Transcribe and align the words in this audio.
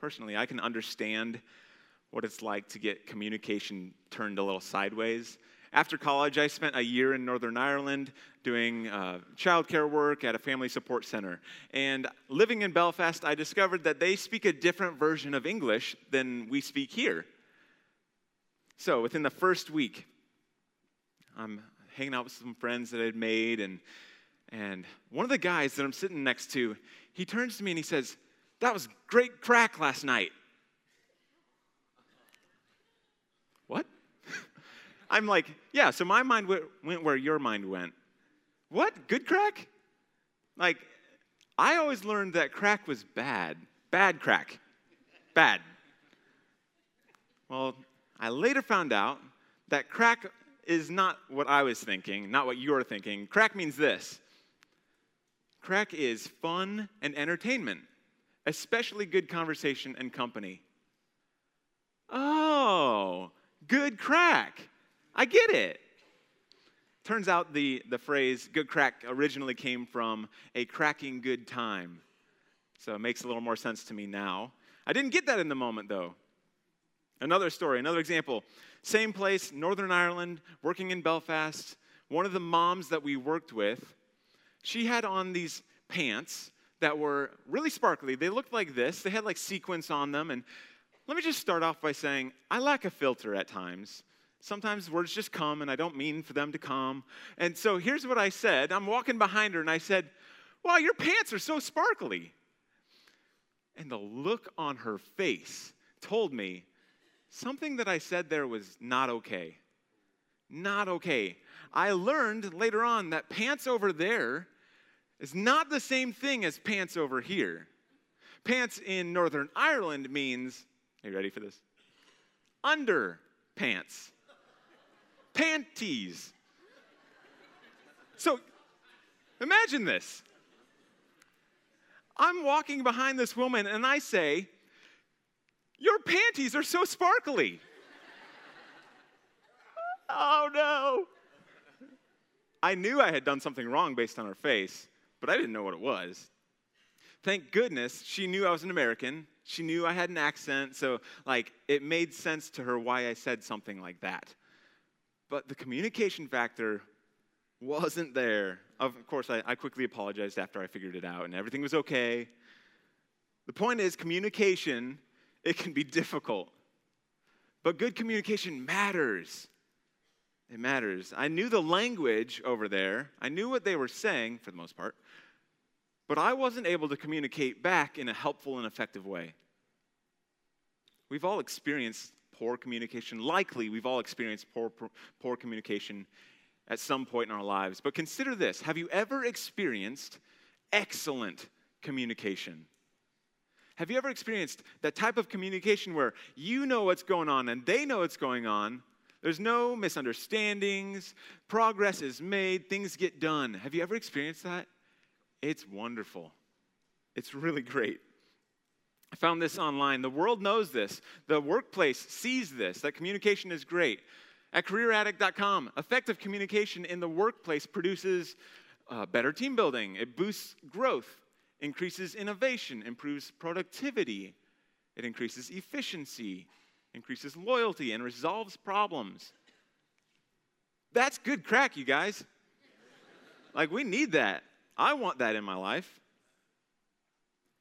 personally, 0.00 0.34
I 0.34 0.46
can 0.46 0.58
understand 0.60 1.40
what 2.10 2.24
it's 2.24 2.40
like 2.40 2.66
to 2.70 2.78
get 2.78 3.06
communication 3.06 3.92
turned 4.10 4.38
a 4.38 4.42
little 4.42 4.60
sideways. 4.60 5.36
After 5.74 5.98
college, 5.98 6.38
I 6.38 6.46
spent 6.46 6.74
a 6.74 6.82
year 6.82 7.12
in 7.12 7.24
Northern 7.26 7.58
Ireland 7.58 8.10
doing 8.42 8.88
uh, 8.88 9.18
childcare 9.36 9.88
work 9.88 10.24
at 10.24 10.34
a 10.34 10.38
family 10.38 10.70
support 10.70 11.04
center. 11.04 11.38
And 11.72 12.08
living 12.28 12.62
in 12.62 12.72
Belfast, 12.72 13.24
I 13.26 13.34
discovered 13.34 13.84
that 13.84 14.00
they 14.00 14.16
speak 14.16 14.46
a 14.46 14.52
different 14.52 14.98
version 14.98 15.34
of 15.34 15.44
English 15.44 15.94
than 16.10 16.48
we 16.48 16.62
speak 16.62 16.90
here. 16.90 17.26
So 18.78 19.02
within 19.02 19.22
the 19.22 19.30
first 19.30 19.70
week, 19.70 20.06
I'm 21.36 21.62
hanging 21.94 22.14
out 22.14 22.24
with 22.24 22.32
some 22.32 22.54
friends 22.54 22.90
that 22.92 23.00
I'd 23.02 23.14
made, 23.14 23.60
and, 23.60 23.80
and 24.48 24.86
one 25.10 25.24
of 25.24 25.30
the 25.30 25.38
guys 25.38 25.74
that 25.74 25.84
I'm 25.84 25.92
sitting 25.92 26.24
next 26.24 26.50
to, 26.52 26.74
he 27.12 27.26
turns 27.26 27.58
to 27.58 27.64
me 27.64 27.72
and 27.72 27.78
he 27.78 27.84
says, 27.84 28.16
That 28.60 28.74
was 28.74 28.88
great 29.06 29.40
crack 29.40 29.80
last 29.80 30.04
night. 30.04 30.30
What? 33.66 33.86
I'm 35.10 35.26
like, 35.26 35.46
Yeah, 35.72 35.90
so 35.90 36.04
my 36.04 36.22
mind 36.22 36.46
went 36.48 37.02
where 37.02 37.16
your 37.16 37.38
mind 37.38 37.68
went. 37.68 37.92
What? 38.68 39.08
Good 39.08 39.26
crack? 39.26 39.66
Like, 40.56 40.78
I 41.58 41.76
always 41.76 42.04
learned 42.04 42.34
that 42.34 42.52
crack 42.52 42.86
was 42.86 43.04
bad. 43.14 43.56
Bad 43.90 44.20
crack. 44.20 44.58
Bad. 45.34 45.60
Well, 47.48 47.74
I 48.18 48.28
later 48.28 48.62
found 48.62 48.92
out 48.92 49.18
that 49.68 49.90
crack 49.90 50.30
is 50.64 50.90
not 50.90 51.18
what 51.28 51.48
I 51.48 51.62
was 51.62 51.80
thinking, 51.80 52.30
not 52.30 52.46
what 52.46 52.58
you're 52.58 52.84
thinking. 52.84 53.26
Crack 53.26 53.56
means 53.56 53.76
this 53.76 54.20
crack 55.60 55.92
is 55.92 56.26
fun 56.26 56.88
and 57.02 57.16
entertainment, 57.16 57.80
especially 58.46 59.06
good 59.06 59.28
conversation 59.28 59.94
and 59.98 60.12
company. 60.12 60.62
Oh, 62.10 63.30
good 63.68 63.98
crack. 63.98 64.68
I 65.14 65.24
get 65.24 65.50
it. 65.50 65.80
Turns 67.04 67.28
out 67.28 67.52
the, 67.52 67.82
the 67.90 67.98
phrase 67.98 68.48
good 68.52 68.68
crack 68.68 69.04
originally 69.06 69.54
came 69.54 69.86
from 69.86 70.28
a 70.54 70.64
cracking 70.64 71.20
good 71.20 71.46
time. 71.46 72.00
So 72.78 72.94
it 72.94 73.00
makes 73.00 73.24
a 73.24 73.26
little 73.26 73.42
more 73.42 73.56
sense 73.56 73.84
to 73.84 73.94
me 73.94 74.06
now. 74.06 74.52
I 74.86 74.92
didn't 74.92 75.10
get 75.10 75.26
that 75.26 75.38
in 75.38 75.48
the 75.48 75.54
moment, 75.54 75.88
though. 75.88 76.14
Another 77.20 77.50
story, 77.50 77.78
another 77.78 77.98
example. 77.98 78.42
Same 78.82 79.12
place, 79.12 79.52
Northern 79.52 79.92
Ireland, 79.92 80.40
working 80.62 80.90
in 80.90 81.02
Belfast. 81.02 81.76
One 82.08 82.24
of 82.24 82.32
the 82.32 82.40
moms 82.40 82.88
that 82.88 83.02
we 83.02 83.16
worked 83.16 83.52
with, 83.52 83.94
she 84.62 84.86
had 84.86 85.04
on 85.04 85.32
these 85.32 85.62
pants 85.88 86.50
that 86.80 86.98
were 86.98 87.30
really 87.48 87.70
sparkly. 87.70 88.14
They 88.14 88.28
looked 88.28 88.52
like 88.52 88.74
this, 88.74 89.02
they 89.02 89.10
had 89.10 89.24
like 89.24 89.36
sequins 89.36 89.90
on 89.90 90.12
them. 90.12 90.30
And 90.30 90.42
let 91.06 91.16
me 91.16 91.22
just 91.22 91.38
start 91.38 91.62
off 91.62 91.80
by 91.80 91.92
saying 91.92 92.32
I 92.50 92.58
lack 92.58 92.84
a 92.84 92.90
filter 92.90 93.34
at 93.34 93.48
times. 93.48 94.02
Sometimes 94.40 94.90
words 94.90 95.12
just 95.12 95.32
come 95.32 95.60
and 95.60 95.70
I 95.70 95.76
don't 95.76 95.96
mean 95.96 96.22
for 96.22 96.32
them 96.32 96.52
to 96.52 96.58
come. 96.58 97.04
And 97.36 97.56
so 97.56 97.76
here's 97.76 98.06
what 98.06 98.18
I 98.18 98.30
said 98.30 98.72
I'm 98.72 98.86
walking 98.86 99.18
behind 99.18 99.54
her 99.54 99.60
and 99.60 99.70
I 99.70 99.78
said, 99.78 100.08
Wow, 100.62 100.76
your 100.76 100.94
pants 100.94 101.32
are 101.32 101.38
so 101.38 101.58
sparkly. 101.58 102.32
And 103.76 103.90
the 103.90 103.98
look 103.98 104.52
on 104.58 104.76
her 104.76 104.98
face 104.98 105.72
told 106.00 106.32
me 106.32 106.64
something 107.30 107.76
that 107.76 107.88
I 107.88 107.98
said 107.98 108.28
there 108.28 108.46
was 108.46 108.76
not 108.80 109.08
okay. 109.10 109.56
Not 110.50 110.88
okay. 110.88 111.38
I 111.72 111.92
learned 111.92 112.52
later 112.52 112.82
on 112.82 113.10
that 113.10 113.30
pants 113.30 113.66
over 113.66 113.92
there 113.92 114.48
is 115.20 115.34
not 115.34 115.68
the 115.68 115.80
same 115.80 116.12
thing 116.12 116.44
as 116.44 116.58
pants 116.58 116.96
over 116.96 117.20
here. 117.20 117.68
Pants 118.42 118.80
in 118.84 119.12
Northern 119.12 119.48
Ireland 119.54 120.10
means, 120.10 120.64
are 121.04 121.10
you 121.10 121.16
ready 121.16 121.30
for 121.30 121.40
this? 121.40 121.60
Under 122.64 123.20
pants. 123.54 124.10
Panties. 125.34 126.32
So 128.16 128.40
imagine 129.40 129.84
this. 129.84 130.22
I'm 132.16 132.44
walking 132.44 132.82
behind 132.82 133.18
this 133.18 133.36
woman 133.36 133.66
and 133.66 133.86
I 133.86 133.98
say, 133.98 134.48
your 135.78 135.98
panties 136.00 136.54
are 136.54 136.62
so 136.62 136.84
sparkly. 136.84 137.60
oh 140.10 140.50
no. 140.52 141.04
I 142.62 142.74
knew 142.74 143.00
I 143.00 143.10
had 143.10 143.24
done 143.24 143.40
something 143.40 143.66
wrong 143.66 143.94
based 143.94 144.18
on 144.18 144.26
her 144.26 144.34
face, 144.34 144.86
but 145.20 145.30
I 145.30 145.36
didn't 145.36 145.52
know 145.52 145.62
what 145.62 145.74
it 145.74 145.80
was. 145.80 146.30
Thank 147.22 147.52
goodness 147.52 148.02
she 148.04 148.26
knew 148.26 148.46
I 148.46 148.50
was 148.50 148.64
an 148.64 148.70
American. 148.70 149.26
She 149.44 149.62
knew 149.62 149.86
I 149.86 149.92
had 149.92 150.10
an 150.10 150.16
accent, 150.16 150.76
so 150.76 151.00
like 151.26 151.52
it 151.68 151.82
made 151.82 152.14
sense 152.14 152.50
to 152.50 152.62
her 152.62 152.78
why 152.78 153.08
I 153.08 153.14
said 153.14 153.42
something 153.42 153.80
like 153.80 154.00
that. 154.00 154.34
But 155.28 155.48
the 155.48 155.54
communication 155.54 156.26
factor 156.26 156.82
wasn't 157.60 158.14
there. 158.14 158.60
Of 158.78 159.06
course, 159.06 159.28
I, 159.28 159.42
I 159.44 159.54
quickly 159.54 159.84
apologized 159.84 160.38
after 160.38 160.62
I 160.62 160.66
figured 160.66 160.96
it 160.96 161.04
out, 161.04 161.26
and 161.26 161.34
everything 161.34 161.60
was 161.60 161.74
okay. 161.74 162.28
The 163.46 163.52
point 163.52 163.80
is, 163.80 163.96
communication 163.96 164.98
it 165.44 165.56
can 165.56 165.72
be 165.72 165.84
difficult. 165.84 166.50
But 167.62 167.78
good 167.78 167.94
communication 167.94 168.64
matters. 168.64 169.48
It 170.52 170.58
matters. 170.58 171.14
I 171.16 171.28
knew 171.28 171.48
the 171.48 171.62
language 171.62 172.42
over 172.44 172.68
there, 172.68 173.10
I 173.20 173.28
knew 173.28 173.48
what 173.48 173.64
they 173.64 173.76
were 173.76 173.88
saying 173.88 174.38
for 174.38 174.50
the 174.50 174.56
most 174.56 174.76
part, 174.76 174.96
but 176.08 176.18
I 176.18 176.32
wasn't 176.32 176.66
able 176.66 176.88
to 176.88 176.96
communicate 176.96 177.62
back 177.62 177.98
in 177.98 178.08
a 178.08 178.14
helpful 178.14 178.58
and 178.58 178.66
effective 178.66 179.06
way. 179.06 179.34
We've 181.08 181.24
all 181.24 181.38
experienced 181.38 182.12
poor 182.36 182.56
communication. 182.56 183.20
Likely, 183.20 183.68
we've 183.68 183.86
all 183.86 184.00
experienced 184.00 184.46
poor, 184.54 184.72
poor, 185.20 185.36
communication 185.36 186.06
at 186.68 186.78
some 186.78 187.04
point 187.04 187.30
in 187.30 187.36
our 187.36 187.42
lives. 187.42 187.80
But 187.80 187.94
consider 187.94 188.34
this 188.34 188.60
have 188.62 188.76
you 188.76 188.88
ever 188.88 189.24
experienced 189.24 190.18
excellent 190.72 191.48
communication? 191.82 192.64
Have 193.76 193.90
you 193.90 193.96
ever 193.96 194.10
experienced 194.10 194.62
that 194.82 194.94
type 194.94 195.16
of 195.16 195.28
communication 195.28 195.94
where 195.94 196.12
you 196.34 196.66
know 196.66 196.84
what's 196.84 197.02
going 197.02 197.28
on 197.28 197.48
and 197.48 197.64
they 197.64 197.86
know 197.86 198.00
what's 198.00 198.16
going 198.16 198.46
on? 198.46 198.82
There's 199.22 199.40
no 199.40 199.76
misunderstandings, 199.76 201.14
progress 201.48 202.00
is 202.00 202.22
made, 202.22 202.68
things 202.68 202.96
get 202.96 203.20
done. 203.20 203.54
Have 203.54 203.74
you 203.74 203.82
ever 203.82 203.94
experienced 203.94 204.44
that? 204.44 204.66
It's 205.42 205.68
wonderful. 205.68 206.32
It's 207.14 207.34
really 207.34 207.62
great. 207.62 208.00
I 209.12 209.16
found 209.16 209.42
this 209.42 209.58
online. 209.58 210.02
The 210.02 210.10
world 210.10 210.40
knows 210.40 210.70
this. 210.70 211.00
The 211.26 211.40
workplace 211.40 211.98
sees 211.98 212.54
this, 212.54 212.80
that 212.80 212.92
communication 212.92 213.50
is 213.50 213.64
great. 213.64 214.00
At 214.52 214.66
careeraddict.com, 214.66 215.72
effective 215.76 216.18
communication 216.18 216.84
in 216.84 217.00
the 217.00 217.08
workplace 217.08 217.66
produces 217.66 218.36
uh, 218.90 219.06
better 219.06 219.32
team 219.32 219.54
building, 219.54 219.96
it 219.96 220.16
boosts 220.16 220.56
growth, 220.68 221.06
increases 221.60 222.14
innovation, 222.14 222.82
improves 222.84 223.30
productivity, 223.30 224.34
it 224.96 225.04
increases 225.04 225.50
efficiency, 225.50 226.46
increases 226.94 227.36
loyalty, 227.36 227.92
and 227.92 228.02
resolves 228.02 228.56
problems. 228.56 229.32
That's 230.92 231.18
good 231.18 231.44
crack, 231.44 231.76
you 231.76 231.84
guys. 231.84 232.24
like, 233.54 233.70
we 233.70 233.84
need 233.84 234.12
that. 234.12 234.42
I 234.76 234.94
want 234.94 235.18
that 235.18 235.36
in 235.36 235.44
my 235.44 235.54
life. 235.54 236.00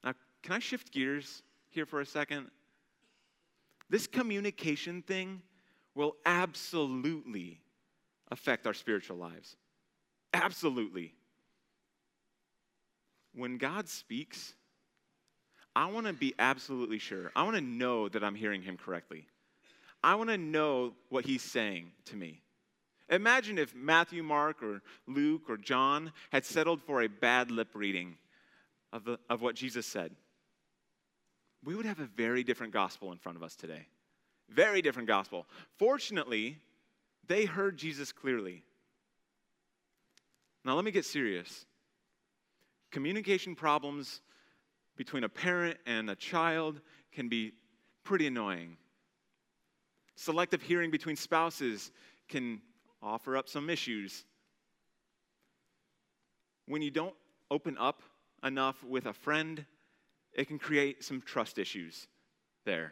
Now, 0.03 0.13
can 0.41 0.53
I 0.53 0.59
shift 0.59 0.91
gears 0.91 1.43
here 1.69 1.85
for 1.85 2.01
a 2.01 2.05
second? 2.05 2.49
This 3.89 4.07
communication 4.07 5.01
thing 5.01 5.41
will 5.95 6.15
absolutely 6.25 7.59
affect 8.31 8.65
our 8.65 8.73
spiritual 8.73 9.17
lives. 9.17 9.57
Absolutely 10.33 11.13
when 13.33 13.57
God 13.57 13.87
speaks, 13.87 14.53
I 15.79 15.85
want 15.85 16.07
to 16.07 16.13
be 16.13 16.35
absolutely 16.37 16.99
sure. 16.99 17.31
I 17.37 17.43
want 17.43 17.55
to 17.55 17.61
know 17.61 18.09
that 18.09 18.21
I'm 18.21 18.35
hearing 18.35 18.61
him 18.61 18.75
correctly. 18.75 19.25
I 20.03 20.15
want 20.15 20.29
to 20.29 20.37
know 20.37 20.91
what 21.07 21.23
he's 21.23 21.41
saying 21.41 21.93
to 22.07 22.17
me. 22.17 22.41
Imagine 23.09 23.57
if 23.57 23.73
Matthew, 23.73 24.21
Mark, 24.21 24.61
or 24.61 24.81
Luke, 25.07 25.43
or 25.47 25.55
John 25.55 26.11
had 26.33 26.43
settled 26.43 26.81
for 26.81 27.01
a 27.01 27.07
bad 27.07 27.49
lip 27.49 27.69
reading 27.73 28.17
of, 28.91 29.05
the, 29.05 29.19
of 29.29 29.41
what 29.41 29.55
Jesus 29.55 29.85
said. 29.85 30.11
We 31.63 31.75
would 31.75 31.85
have 31.85 32.01
a 32.01 32.09
very 32.13 32.43
different 32.43 32.73
gospel 32.73 33.13
in 33.13 33.17
front 33.17 33.37
of 33.37 33.43
us 33.43 33.55
today. 33.55 33.87
Very 34.49 34.81
different 34.81 35.07
gospel. 35.07 35.45
Fortunately, 35.77 36.57
they 37.25 37.45
heard 37.45 37.77
Jesus 37.77 38.11
clearly. 38.11 38.63
Now, 40.65 40.75
let 40.75 40.83
me 40.83 40.91
get 40.91 41.05
serious. 41.05 41.65
Communication 42.91 43.55
problems 43.55 44.19
between 44.99 45.23
a 45.23 45.29
parent 45.29 45.77
and 45.85 46.09
a 46.09 46.15
child 46.15 46.81
can 47.13 47.29
be 47.29 47.53
pretty 48.03 48.27
annoying. 48.27 48.75
Selective 50.15 50.61
hearing 50.61 50.91
between 50.91 51.15
spouses 51.15 51.89
can 52.27 52.59
offer 53.01 53.37
up 53.37 53.47
some 53.47 53.69
issues. 53.69 54.25
When 56.67 56.81
you 56.81 56.91
don't 56.91 57.15
open 57.49 57.77
up 57.79 58.03
enough 58.43 58.83
with 58.83 59.05
a 59.05 59.13
friend, 59.13 59.65
it 60.33 60.49
can 60.49 60.59
create 60.59 61.01
some 61.01 61.21
trust 61.21 61.57
issues 61.57 62.05
there. 62.65 62.91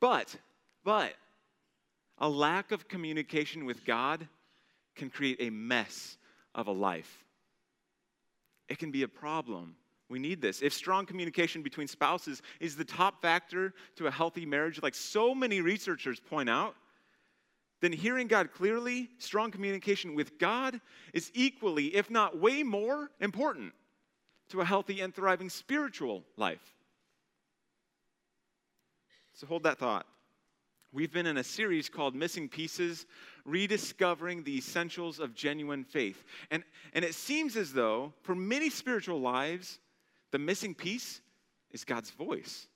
But, 0.00 0.34
but, 0.82 1.12
a 2.18 2.28
lack 2.28 2.72
of 2.72 2.88
communication 2.88 3.64
with 3.64 3.84
God 3.84 4.26
can 4.96 5.08
create 5.08 5.36
a 5.38 5.50
mess 5.50 6.16
of 6.52 6.66
a 6.66 6.72
life. 6.72 7.24
It 8.68 8.80
can 8.80 8.90
be 8.90 9.04
a 9.04 9.08
problem. 9.08 9.76
We 10.14 10.20
need 10.20 10.40
this. 10.40 10.62
If 10.62 10.72
strong 10.72 11.06
communication 11.06 11.60
between 11.60 11.88
spouses 11.88 12.40
is 12.60 12.76
the 12.76 12.84
top 12.84 13.20
factor 13.20 13.74
to 13.96 14.06
a 14.06 14.12
healthy 14.12 14.46
marriage, 14.46 14.80
like 14.80 14.94
so 14.94 15.34
many 15.34 15.60
researchers 15.60 16.20
point 16.20 16.48
out, 16.48 16.76
then 17.80 17.90
hearing 17.90 18.28
God 18.28 18.52
clearly, 18.52 19.10
strong 19.18 19.50
communication 19.50 20.14
with 20.14 20.38
God 20.38 20.80
is 21.12 21.32
equally, 21.34 21.96
if 21.96 22.10
not 22.10 22.38
way 22.38 22.62
more, 22.62 23.10
important 23.20 23.72
to 24.50 24.60
a 24.60 24.64
healthy 24.64 25.00
and 25.00 25.12
thriving 25.12 25.50
spiritual 25.50 26.22
life. 26.36 26.76
So 29.32 29.48
hold 29.48 29.64
that 29.64 29.78
thought. 29.78 30.06
We've 30.92 31.12
been 31.12 31.26
in 31.26 31.38
a 31.38 31.44
series 31.44 31.88
called 31.88 32.14
Missing 32.14 32.50
Pieces 32.50 33.06
Rediscovering 33.44 34.44
the 34.44 34.58
Essentials 34.58 35.18
of 35.18 35.34
Genuine 35.34 35.82
Faith. 35.82 36.22
And, 36.52 36.62
and 36.92 37.04
it 37.04 37.16
seems 37.16 37.56
as 37.56 37.72
though 37.72 38.12
for 38.22 38.36
many 38.36 38.70
spiritual 38.70 39.20
lives, 39.20 39.80
the 40.34 40.38
missing 40.40 40.74
piece 40.74 41.20
is 41.70 41.84
God's 41.84 42.10
voice. 42.10 42.66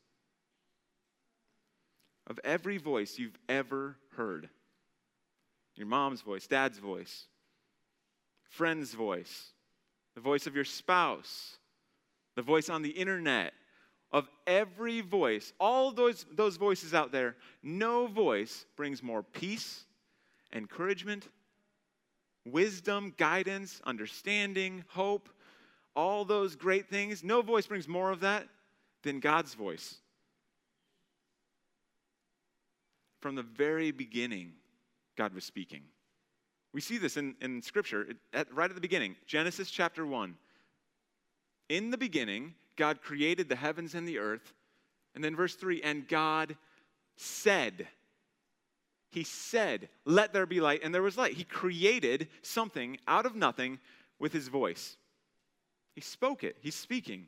Of 2.28 2.38
every 2.44 2.78
voice 2.78 3.18
you've 3.18 3.36
ever 3.48 3.96
heard 4.16 4.48
your 5.74 5.88
mom's 5.88 6.20
voice, 6.20 6.46
dad's 6.46 6.78
voice, 6.78 7.26
friend's 8.44 8.94
voice, 8.94 9.48
the 10.14 10.20
voice 10.20 10.46
of 10.46 10.54
your 10.54 10.64
spouse, 10.64 11.56
the 12.36 12.42
voice 12.42 12.68
on 12.68 12.82
the 12.82 12.90
internet, 12.90 13.54
of 14.12 14.28
every 14.46 15.00
voice, 15.00 15.52
all 15.58 15.90
those, 15.90 16.26
those 16.30 16.58
voices 16.58 16.94
out 16.94 17.10
there, 17.10 17.34
no 17.64 18.06
voice 18.06 18.66
brings 18.76 19.02
more 19.02 19.24
peace, 19.24 19.84
encouragement, 20.52 21.26
wisdom, 22.44 23.12
guidance, 23.18 23.80
understanding, 23.84 24.84
hope, 24.86 25.28
all 25.94 26.24
those 26.24 26.56
great 26.56 26.88
things. 26.88 27.24
No 27.24 27.42
voice 27.42 27.66
brings 27.66 27.88
more 27.88 28.10
of 28.10 28.20
that 28.20 28.46
than 29.02 29.20
God's 29.20 29.54
voice. 29.54 29.96
From 33.20 33.34
the 33.34 33.42
very 33.42 33.90
beginning, 33.90 34.52
God 35.16 35.34
was 35.34 35.44
speaking. 35.44 35.82
We 36.72 36.80
see 36.80 36.98
this 36.98 37.16
in, 37.16 37.34
in 37.40 37.62
Scripture 37.62 38.06
at, 38.32 38.52
right 38.54 38.70
at 38.70 38.74
the 38.74 38.80
beginning, 38.80 39.16
Genesis 39.26 39.70
chapter 39.70 40.06
1. 40.06 40.36
In 41.68 41.90
the 41.90 41.98
beginning, 41.98 42.54
God 42.76 43.02
created 43.02 43.48
the 43.48 43.56
heavens 43.56 43.94
and 43.94 44.06
the 44.06 44.18
earth. 44.18 44.52
And 45.14 45.24
then 45.24 45.34
verse 45.34 45.54
3 45.54 45.82
and 45.82 46.06
God 46.06 46.56
said, 47.16 47.88
He 49.10 49.24
said, 49.24 49.88
Let 50.04 50.32
there 50.32 50.46
be 50.46 50.60
light, 50.60 50.82
and 50.84 50.94
there 50.94 51.02
was 51.02 51.18
light. 51.18 51.34
He 51.34 51.44
created 51.44 52.28
something 52.42 52.98
out 53.08 53.26
of 53.26 53.34
nothing 53.34 53.80
with 54.18 54.32
His 54.32 54.48
voice. 54.48 54.96
He 55.98 56.02
spoke 56.02 56.44
it, 56.44 56.56
He's 56.60 56.76
speaking. 56.76 57.26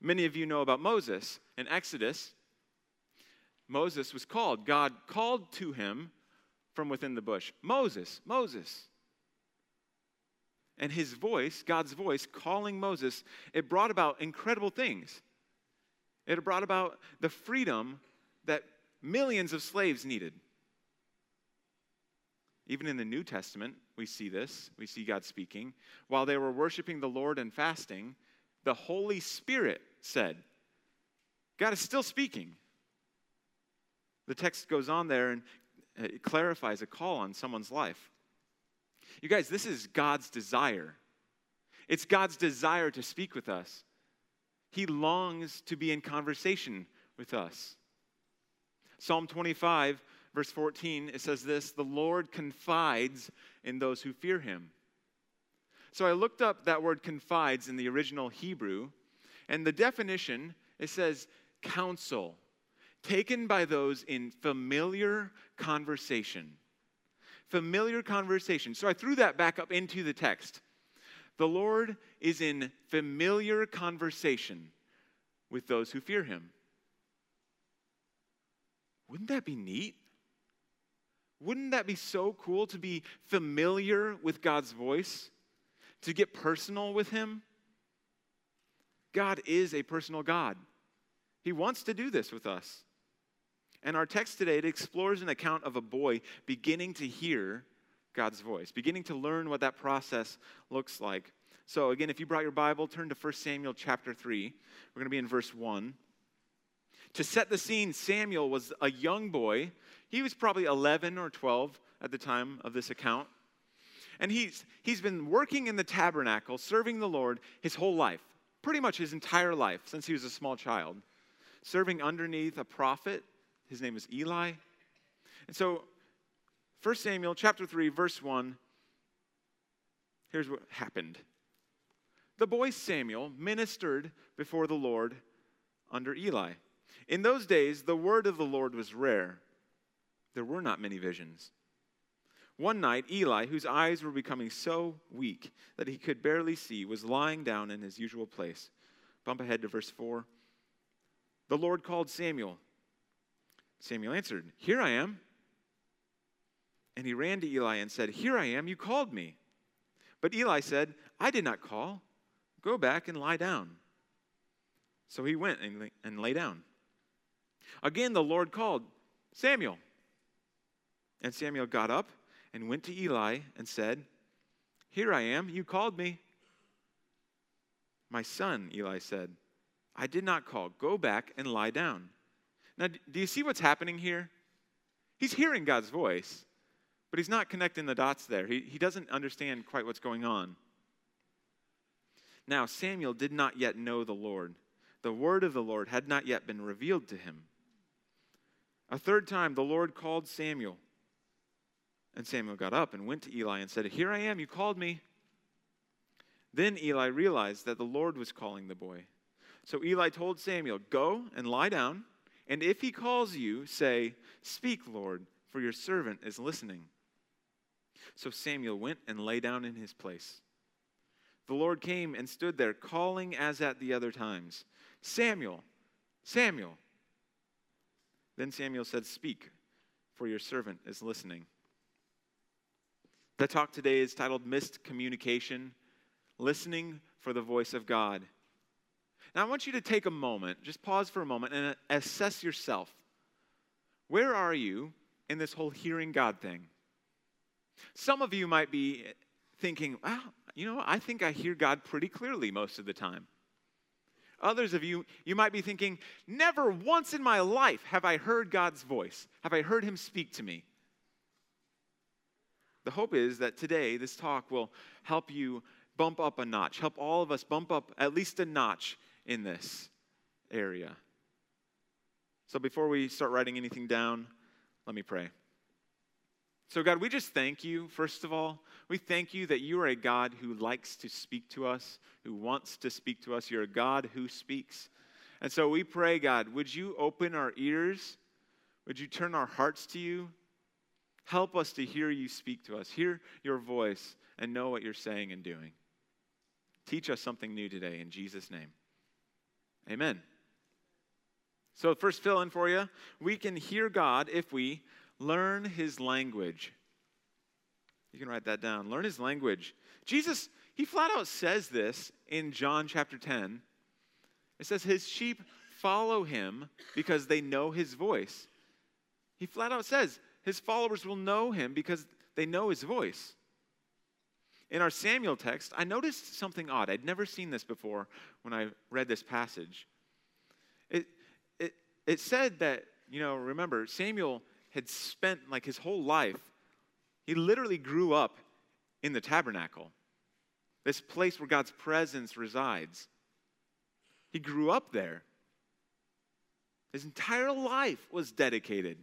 Many 0.00 0.24
of 0.24 0.34
you 0.34 0.44
know 0.44 0.60
about 0.60 0.80
Moses 0.80 1.38
in 1.56 1.68
Exodus. 1.68 2.32
Moses 3.68 4.12
was 4.12 4.24
called. 4.24 4.66
God 4.66 4.92
called 5.06 5.52
to 5.52 5.70
him 5.70 6.10
from 6.72 6.88
within 6.88 7.14
the 7.14 7.22
bush 7.22 7.52
Moses, 7.62 8.20
Moses. 8.26 8.88
And 10.78 10.90
his 10.90 11.12
voice, 11.12 11.62
God's 11.64 11.92
voice, 11.92 12.26
calling 12.26 12.80
Moses, 12.80 13.22
it 13.52 13.68
brought 13.68 13.92
about 13.92 14.20
incredible 14.20 14.70
things. 14.70 15.22
It 16.26 16.42
brought 16.42 16.64
about 16.64 16.98
the 17.20 17.28
freedom 17.28 18.00
that 18.46 18.64
millions 19.00 19.52
of 19.52 19.62
slaves 19.62 20.04
needed. 20.04 20.32
Even 22.66 22.88
in 22.88 22.96
the 22.96 23.04
New 23.04 23.22
Testament, 23.22 23.76
we 23.96 24.06
see 24.06 24.28
this. 24.28 24.70
We 24.78 24.86
see 24.86 25.04
God 25.04 25.24
speaking. 25.24 25.72
While 26.08 26.26
they 26.26 26.36
were 26.36 26.52
worshiping 26.52 27.00
the 27.00 27.08
Lord 27.08 27.38
and 27.38 27.52
fasting, 27.52 28.14
the 28.64 28.74
Holy 28.74 29.20
Spirit 29.20 29.80
said, 30.00 30.36
God 31.58 31.72
is 31.72 31.80
still 31.80 32.02
speaking. 32.02 32.56
The 34.26 34.34
text 34.34 34.68
goes 34.68 34.88
on 34.88 35.08
there 35.08 35.30
and 35.30 35.42
uh, 36.00 36.04
it 36.04 36.22
clarifies 36.22 36.82
a 36.82 36.86
call 36.86 37.18
on 37.18 37.34
someone's 37.34 37.70
life. 37.70 38.10
You 39.20 39.28
guys, 39.28 39.48
this 39.48 39.66
is 39.66 39.86
God's 39.86 40.30
desire. 40.30 40.96
It's 41.88 42.04
God's 42.04 42.36
desire 42.36 42.90
to 42.90 43.02
speak 43.02 43.34
with 43.34 43.48
us. 43.48 43.84
He 44.70 44.86
longs 44.86 45.60
to 45.66 45.76
be 45.76 45.92
in 45.92 46.00
conversation 46.00 46.86
with 47.16 47.34
us. 47.34 47.76
Psalm 48.98 49.26
25, 49.26 50.02
verse 50.34 50.50
14, 50.50 51.10
it 51.12 51.20
says 51.20 51.42
this 51.42 51.72
The 51.72 51.82
Lord 51.82 52.32
confides 52.32 53.30
in 53.62 53.78
those 53.78 54.02
who 54.02 54.12
fear 54.12 54.38
him. 54.38 54.70
So 55.92 56.06
I 56.06 56.12
looked 56.12 56.42
up 56.42 56.64
that 56.64 56.82
word 56.82 57.02
confides 57.02 57.68
in 57.68 57.76
the 57.76 57.88
original 57.88 58.28
Hebrew, 58.28 58.90
and 59.48 59.64
the 59.64 59.72
definition 59.72 60.54
it 60.78 60.90
says 60.90 61.28
counsel, 61.62 62.36
taken 63.02 63.46
by 63.46 63.64
those 63.64 64.02
in 64.02 64.30
familiar 64.30 65.30
conversation 65.56 66.56
familiar 67.54 68.02
conversation. 68.02 68.74
So 68.74 68.88
I 68.88 68.92
threw 68.92 69.14
that 69.16 69.36
back 69.36 69.60
up 69.60 69.70
into 69.70 70.02
the 70.02 70.12
text. 70.12 70.60
The 71.36 71.46
Lord 71.46 71.96
is 72.20 72.40
in 72.40 72.72
familiar 72.88 73.66
conversation 73.66 74.70
with 75.50 75.66
those 75.66 75.90
who 75.90 76.00
fear 76.00 76.24
him. 76.24 76.50
Wouldn't 79.08 79.28
that 79.28 79.44
be 79.44 79.54
neat? 79.54 79.94
Wouldn't 81.44 81.72
that 81.72 81.86
be 81.86 81.94
so 81.94 82.32
cool 82.32 82.66
to 82.68 82.78
be 82.78 83.02
familiar 83.26 84.16
with 84.22 84.40
God's 84.40 84.72
voice? 84.72 85.30
To 86.02 86.12
get 86.12 86.32
personal 86.32 86.94
with 86.94 87.10
him? 87.10 87.42
God 89.12 89.40
is 89.46 89.74
a 89.74 89.82
personal 89.82 90.22
God. 90.22 90.56
He 91.42 91.52
wants 91.52 91.82
to 91.84 91.94
do 91.94 92.10
this 92.10 92.32
with 92.32 92.46
us. 92.46 92.84
And 93.82 93.96
our 93.96 94.06
text 94.06 94.38
today, 94.38 94.58
it 94.58 94.64
explores 94.64 95.20
an 95.20 95.28
account 95.28 95.64
of 95.64 95.76
a 95.76 95.80
boy 95.82 96.22
beginning 96.46 96.94
to 96.94 97.06
hear 97.06 97.64
God's 98.14 98.40
voice, 98.40 98.72
beginning 98.72 99.04
to 99.04 99.14
learn 99.14 99.50
what 99.50 99.60
that 99.60 99.76
process 99.76 100.38
looks 100.70 101.00
like. 101.00 101.32
So, 101.66 101.90
again, 101.90 102.10
if 102.10 102.20
you 102.20 102.26
brought 102.26 102.42
your 102.42 102.50
Bible, 102.50 102.86
turn 102.86 103.08
to 103.10 103.16
1 103.20 103.32
Samuel 103.34 103.74
chapter 103.74 104.14
3. 104.14 104.52
We're 104.94 105.00
going 105.00 105.06
to 105.06 105.10
be 105.10 105.18
in 105.18 105.28
verse 105.28 105.54
1. 105.54 105.94
To 107.14 107.24
set 107.24 107.48
the 107.48 107.58
scene, 107.58 107.92
Samuel 107.92 108.50
was 108.50 108.72
a 108.80 108.90
young 108.90 109.30
boy. 109.30 109.70
He 110.14 110.22
was 110.22 110.32
probably 110.32 110.66
11 110.66 111.18
or 111.18 111.28
12 111.28 111.76
at 112.00 112.12
the 112.12 112.18
time 112.18 112.60
of 112.62 112.72
this 112.72 112.90
account. 112.90 113.26
And 114.20 114.30
he's, 114.30 114.64
he's 114.84 115.00
been 115.00 115.28
working 115.28 115.66
in 115.66 115.74
the 115.74 115.82
tabernacle, 115.82 116.56
serving 116.56 117.00
the 117.00 117.08
Lord 117.08 117.40
his 117.62 117.74
whole 117.74 117.96
life, 117.96 118.20
pretty 118.62 118.78
much 118.78 118.96
his 118.96 119.12
entire 119.12 119.56
life 119.56 119.80
since 119.86 120.06
he 120.06 120.12
was 120.12 120.22
a 120.22 120.30
small 120.30 120.54
child, 120.54 120.98
serving 121.64 122.00
underneath 122.00 122.58
a 122.58 122.64
prophet 122.64 123.24
his 123.68 123.82
name 123.82 123.96
is 123.96 124.06
Eli. 124.12 124.52
And 125.48 125.56
so, 125.56 125.82
1 126.84 126.94
Samuel 126.94 127.34
chapter 127.34 127.66
3, 127.66 127.88
verse 127.88 128.22
1, 128.22 128.56
here's 130.30 130.48
what 130.48 130.60
happened. 130.68 131.18
The 132.38 132.46
boy 132.46 132.70
Samuel 132.70 133.32
ministered 133.36 134.12
before 134.36 134.68
the 134.68 134.74
Lord 134.74 135.16
under 135.90 136.14
Eli. 136.14 136.52
In 137.08 137.22
those 137.22 137.46
days, 137.46 137.82
the 137.82 137.96
word 137.96 138.28
of 138.28 138.36
the 138.36 138.44
Lord 138.44 138.76
was 138.76 138.94
rare. 138.94 139.40
There 140.34 140.44
were 140.44 140.62
not 140.62 140.80
many 140.80 140.98
visions. 140.98 141.52
One 142.56 142.80
night, 142.80 143.06
Eli, 143.10 143.46
whose 143.46 143.66
eyes 143.66 144.02
were 144.02 144.12
becoming 144.12 144.50
so 144.50 144.94
weak 145.10 145.52
that 145.76 145.88
he 145.88 145.98
could 145.98 146.22
barely 146.22 146.54
see, 146.54 146.84
was 146.84 147.04
lying 147.04 147.42
down 147.42 147.70
in 147.70 147.82
his 147.82 147.98
usual 147.98 148.26
place. 148.26 148.70
Bump 149.24 149.40
ahead 149.40 149.62
to 149.62 149.68
verse 149.68 149.90
4. 149.90 150.24
The 151.48 151.58
Lord 151.58 151.82
called 151.82 152.08
Samuel. 152.08 152.58
Samuel 153.80 154.14
answered, 154.14 154.52
Here 154.56 154.80
I 154.80 154.90
am. 154.90 155.18
And 156.96 157.06
he 157.06 157.12
ran 157.12 157.40
to 157.40 157.48
Eli 157.48 157.76
and 157.76 157.90
said, 157.90 158.10
Here 158.10 158.38
I 158.38 158.46
am, 158.46 158.68
you 158.68 158.76
called 158.76 159.12
me. 159.12 159.36
But 160.20 160.32
Eli 160.32 160.60
said, 160.60 160.94
I 161.18 161.30
did 161.30 161.44
not 161.44 161.60
call. 161.60 162.02
Go 162.62 162.78
back 162.78 163.08
and 163.08 163.18
lie 163.18 163.36
down. 163.36 163.70
So 165.08 165.24
he 165.24 165.36
went 165.36 165.58
and, 166.02 166.18
lay 166.20 166.32
down. 166.32 166.62
Again, 167.82 168.12
the 168.12 168.22
Lord 168.22 168.52
called, 168.52 168.82
Samuel. 169.34 169.76
And 171.24 171.34
Samuel 171.34 171.64
got 171.64 171.90
up 171.90 172.10
and 172.52 172.68
went 172.68 172.82
to 172.84 172.94
Eli 172.94 173.38
and 173.56 173.66
said, 173.66 174.04
Here 174.90 175.12
I 175.12 175.22
am, 175.22 175.48
you 175.48 175.64
called 175.64 175.96
me. 175.96 176.20
My 178.10 178.20
son, 178.20 178.70
Eli 178.74 178.98
said, 178.98 179.30
I 179.96 180.06
did 180.06 180.22
not 180.22 180.44
call. 180.44 180.68
Go 180.78 180.98
back 180.98 181.32
and 181.38 181.46
lie 181.46 181.70
down. 181.70 182.10
Now, 182.76 182.88
do 183.10 183.20
you 183.20 183.26
see 183.26 183.42
what's 183.42 183.58
happening 183.58 183.96
here? 183.96 184.28
He's 185.16 185.32
hearing 185.32 185.64
God's 185.64 185.88
voice, 185.88 186.44
but 187.10 187.18
he's 187.18 187.30
not 187.30 187.48
connecting 187.48 187.86
the 187.86 187.94
dots 187.94 188.26
there. 188.26 188.46
He, 188.46 188.60
he 188.60 188.76
doesn't 188.78 189.08
understand 189.08 189.64
quite 189.64 189.86
what's 189.86 190.00
going 190.00 190.26
on. 190.26 190.56
Now, 192.46 192.66
Samuel 192.66 193.14
did 193.14 193.32
not 193.32 193.58
yet 193.58 193.78
know 193.78 194.04
the 194.04 194.12
Lord. 194.12 194.56
The 195.00 195.12
word 195.12 195.42
of 195.42 195.54
the 195.54 195.62
Lord 195.62 195.88
had 195.88 196.06
not 196.06 196.26
yet 196.26 196.46
been 196.46 196.60
revealed 196.60 197.08
to 197.08 197.16
him. 197.16 197.44
A 198.90 198.98
third 198.98 199.26
time, 199.26 199.54
the 199.54 199.62
Lord 199.62 199.94
called 199.94 200.28
Samuel. 200.28 200.76
And 202.16 202.26
Samuel 202.26 202.56
got 202.56 202.72
up 202.72 202.94
and 202.94 203.06
went 203.06 203.22
to 203.22 203.36
Eli 203.36 203.60
and 203.60 203.70
said, 203.70 203.86
Here 203.86 204.12
I 204.12 204.18
am, 204.18 204.38
you 204.38 204.46
called 204.46 204.78
me. 204.78 205.00
Then 206.52 206.78
Eli 206.80 207.06
realized 207.06 207.66
that 207.66 207.78
the 207.78 207.84
Lord 207.84 208.16
was 208.16 208.30
calling 208.30 208.68
the 208.68 208.76
boy. 208.76 209.06
So 209.64 209.82
Eli 209.82 210.10
told 210.10 210.38
Samuel, 210.38 210.78
Go 210.90 211.22
and 211.36 211.46
lie 211.46 211.68
down, 211.68 212.04
and 212.46 212.62
if 212.62 212.80
he 212.80 212.92
calls 212.92 213.34
you, 213.34 213.66
say, 213.66 214.14
Speak, 214.42 214.80
Lord, 214.86 215.26
for 215.50 215.60
your 215.60 215.72
servant 215.72 216.20
is 216.24 216.38
listening. 216.38 216.82
So 218.14 218.30
Samuel 218.30 218.78
went 218.78 218.98
and 219.08 219.18
lay 219.18 219.40
down 219.40 219.64
in 219.64 219.74
his 219.74 219.92
place. 219.92 220.40
The 221.46 221.54
Lord 221.54 221.80
came 221.80 222.14
and 222.14 222.28
stood 222.28 222.56
there, 222.56 222.72
calling 222.72 223.36
as 223.36 223.60
at 223.60 223.80
the 223.80 223.92
other 223.92 224.12
times, 224.12 224.64
Samuel, 225.02 225.62
Samuel. 226.22 226.78
Then 228.36 228.50
Samuel 228.50 228.84
said, 228.84 229.04
Speak, 229.04 229.50
for 230.14 230.26
your 230.26 230.38
servant 230.38 230.80
is 230.86 231.02
listening. 231.02 231.46
The 233.36 233.48
talk 233.48 233.72
today 233.72 233.98
is 233.98 234.14
titled 234.14 234.46
Missed 234.46 234.84
Communication 234.84 235.72
Listening 236.38 237.00
for 237.18 237.32
the 237.32 237.42
Voice 237.42 237.74
of 237.74 237.84
God. 237.84 238.22
Now, 239.34 239.42
I 239.42 239.48
want 239.48 239.66
you 239.66 239.72
to 239.72 239.80
take 239.80 240.06
a 240.06 240.10
moment, 240.10 240.62
just 240.62 240.80
pause 240.82 241.10
for 241.10 241.20
a 241.20 241.26
moment, 241.26 241.52
and 241.52 241.74
assess 241.90 242.44
yourself. 242.44 242.94
Where 244.06 244.36
are 244.36 244.54
you 244.54 244.92
in 245.28 245.38
this 245.38 245.52
whole 245.52 245.70
hearing 245.70 246.12
God 246.12 246.40
thing? 246.40 246.66
Some 247.94 248.22
of 248.22 248.32
you 248.32 248.46
might 248.46 248.70
be 248.70 249.04
thinking, 249.58 249.98
wow, 250.04 250.20
you 250.54 250.72
know, 250.72 250.80
I 250.86 251.00
think 251.00 251.24
I 251.24 251.32
hear 251.32 251.56
God 251.56 251.82
pretty 251.82 252.08
clearly 252.08 252.52
most 252.52 252.78
of 252.78 252.86
the 252.86 252.92
time. 252.92 253.26
Others 254.42 254.74
of 254.74 254.84
you, 254.84 255.04
you 255.24 255.34
might 255.34 255.52
be 255.52 255.60
thinking, 255.60 255.98
never 256.28 256.70
once 256.70 257.14
in 257.14 257.22
my 257.22 257.40
life 257.40 257.82
have 257.86 258.04
I 258.04 258.16
heard 258.16 258.52
God's 258.52 258.84
voice. 258.84 259.26
Have 259.42 259.52
I 259.52 259.62
heard 259.62 259.82
him 259.82 259.96
speak 259.96 260.34
to 260.34 260.44
me? 260.44 260.62
The 262.84 262.90
hope 262.90 263.14
is 263.14 263.38
that 263.38 263.56
today 263.56 263.96
this 263.96 264.16
talk 264.16 264.50
will 264.50 264.70
help 265.02 265.30
you 265.30 265.62
bump 265.96 266.20
up 266.20 266.38
a 266.38 266.44
notch, 266.44 266.78
help 266.78 266.98
all 266.98 267.22
of 267.22 267.30
us 267.30 267.44
bump 267.44 267.72
up 267.72 267.92
at 267.98 268.14
least 268.14 268.40
a 268.40 268.44
notch 268.44 268.98
in 269.26 269.42
this 269.42 269.88
area. 270.50 270.96
So 272.46 272.58
before 272.58 272.88
we 272.88 273.08
start 273.08 273.30
writing 273.30 273.56
anything 273.56 273.86
down, 273.86 274.26
let 274.86 274.94
me 274.94 275.02
pray. 275.02 275.28
So, 276.68 276.82
God, 276.82 277.00
we 277.00 277.08
just 277.08 277.28
thank 277.28 277.62
you, 277.62 277.88
first 277.88 278.24
of 278.24 278.32
all. 278.32 278.58
We 278.88 278.98
thank 278.98 279.32
you 279.32 279.46
that 279.46 279.60
you 279.60 279.80
are 279.80 279.86
a 279.86 279.94
God 279.94 280.34
who 280.40 280.54
likes 280.54 280.96
to 280.96 281.08
speak 281.08 281.48
to 281.50 281.66
us, 281.66 281.98
who 282.24 282.34
wants 282.34 282.76
to 282.78 282.90
speak 282.90 283.22
to 283.22 283.34
us. 283.34 283.50
You're 283.50 283.62
a 283.62 283.66
God 283.68 284.10
who 284.12 284.28
speaks. 284.28 284.88
And 285.40 285.52
so 285.52 285.68
we 285.68 285.84
pray, 285.84 286.18
God, 286.18 286.48
would 286.52 286.74
you 286.74 286.96
open 286.98 287.34
our 287.34 287.52
ears? 287.56 288.16
Would 288.86 288.98
you 288.98 289.06
turn 289.06 289.34
our 289.34 289.46
hearts 289.46 289.86
to 289.88 289.98
you? 289.98 290.28
Help 291.24 291.56
us 291.56 291.72
to 291.72 291.84
hear 291.84 292.10
you 292.10 292.28
speak 292.28 292.64
to 292.64 292.76
us, 292.76 292.90
hear 292.90 293.20
your 293.42 293.58
voice, 293.58 294.16
and 294.38 294.52
know 294.52 294.68
what 294.68 294.82
you're 294.82 294.92
saying 294.92 295.32
and 295.32 295.42
doing. 295.42 295.72
Teach 296.86 297.08
us 297.08 297.20
something 297.20 297.54
new 297.54 297.68
today 297.68 298.00
in 298.00 298.10
Jesus' 298.10 298.50
name. 298.50 298.68
Amen. 299.90 300.20
So, 301.74 301.94
first 301.94 302.22
fill 302.22 302.40
in 302.40 302.50
for 302.50 302.68
you 302.68 302.88
we 303.20 303.36
can 303.36 303.56
hear 303.56 303.88
God 303.88 304.28
if 304.32 304.52
we 304.52 304.82
learn 305.18 305.64
his 305.64 305.98
language. 305.98 306.72
You 308.12 308.20
can 308.20 308.28
write 308.28 308.44
that 308.44 308.60
down. 308.60 308.90
Learn 308.90 309.04
his 309.04 309.18
language. 309.18 309.74
Jesus, 310.04 310.48
he 310.74 310.84
flat 310.84 311.10
out 311.10 311.26
says 311.26 311.68
this 311.68 312.12
in 312.28 312.52
John 312.52 312.86
chapter 312.86 313.18
10. 313.18 313.60
It 314.60 314.66
says, 314.66 314.84
His 314.84 315.06
sheep 315.08 315.42
follow 315.80 316.22
him 316.22 316.68
because 316.94 317.26
they 317.26 317.40
know 317.40 317.70
his 317.70 317.94
voice. 317.94 318.46
He 319.38 319.46
flat 319.46 319.72
out 319.72 319.84
says, 319.84 320.20
His 320.44 320.60
followers 320.60 321.06
will 321.06 321.16
know 321.16 321.52
him 321.52 321.72
because 321.72 322.06
they 322.36 322.46
know 322.46 322.68
his 322.68 322.82
voice. 322.82 323.34
In 324.70 324.82
our 324.82 324.90
Samuel 324.90 325.36
text, 325.36 325.72
I 325.76 325.84
noticed 325.84 326.38
something 326.38 326.68
odd. 326.68 326.90
I'd 326.90 327.04
never 327.04 327.26
seen 327.26 327.50
this 327.50 327.64
before 327.64 328.08
when 328.42 328.52
I 328.52 328.68
read 328.90 329.08
this 329.08 329.22
passage. 329.22 329.86
It, 330.90 331.06
it, 331.58 331.74
it 332.06 332.20
said 332.20 332.58
that, 332.58 332.84
you 333.08 333.20
know, 333.20 333.36
remember, 333.36 333.86
Samuel 333.86 334.42
had 334.70 334.88
spent 334.88 335.48
like 335.48 335.64
his 335.64 335.78
whole 335.78 336.02
life, 336.02 336.40
he 337.26 337.34
literally 337.34 337.78
grew 337.78 338.12
up 338.12 338.38
in 339.02 339.12
the 339.12 339.20
tabernacle, 339.20 339.90
this 340.84 341.00
place 341.00 341.38
where 341.38 341.46
God's 341.46 341.70
presence 341.70 342.36
resides. 342.36 343.08
He 344.30 344.40
grew 344.40 344.70
up 344.70 344.92
there. 344.92 345.22
His 346.92 347.04
entire 347.04 347.52
life 347.52 348.06
was 348.10 348.32
dedicated 348.32 348.98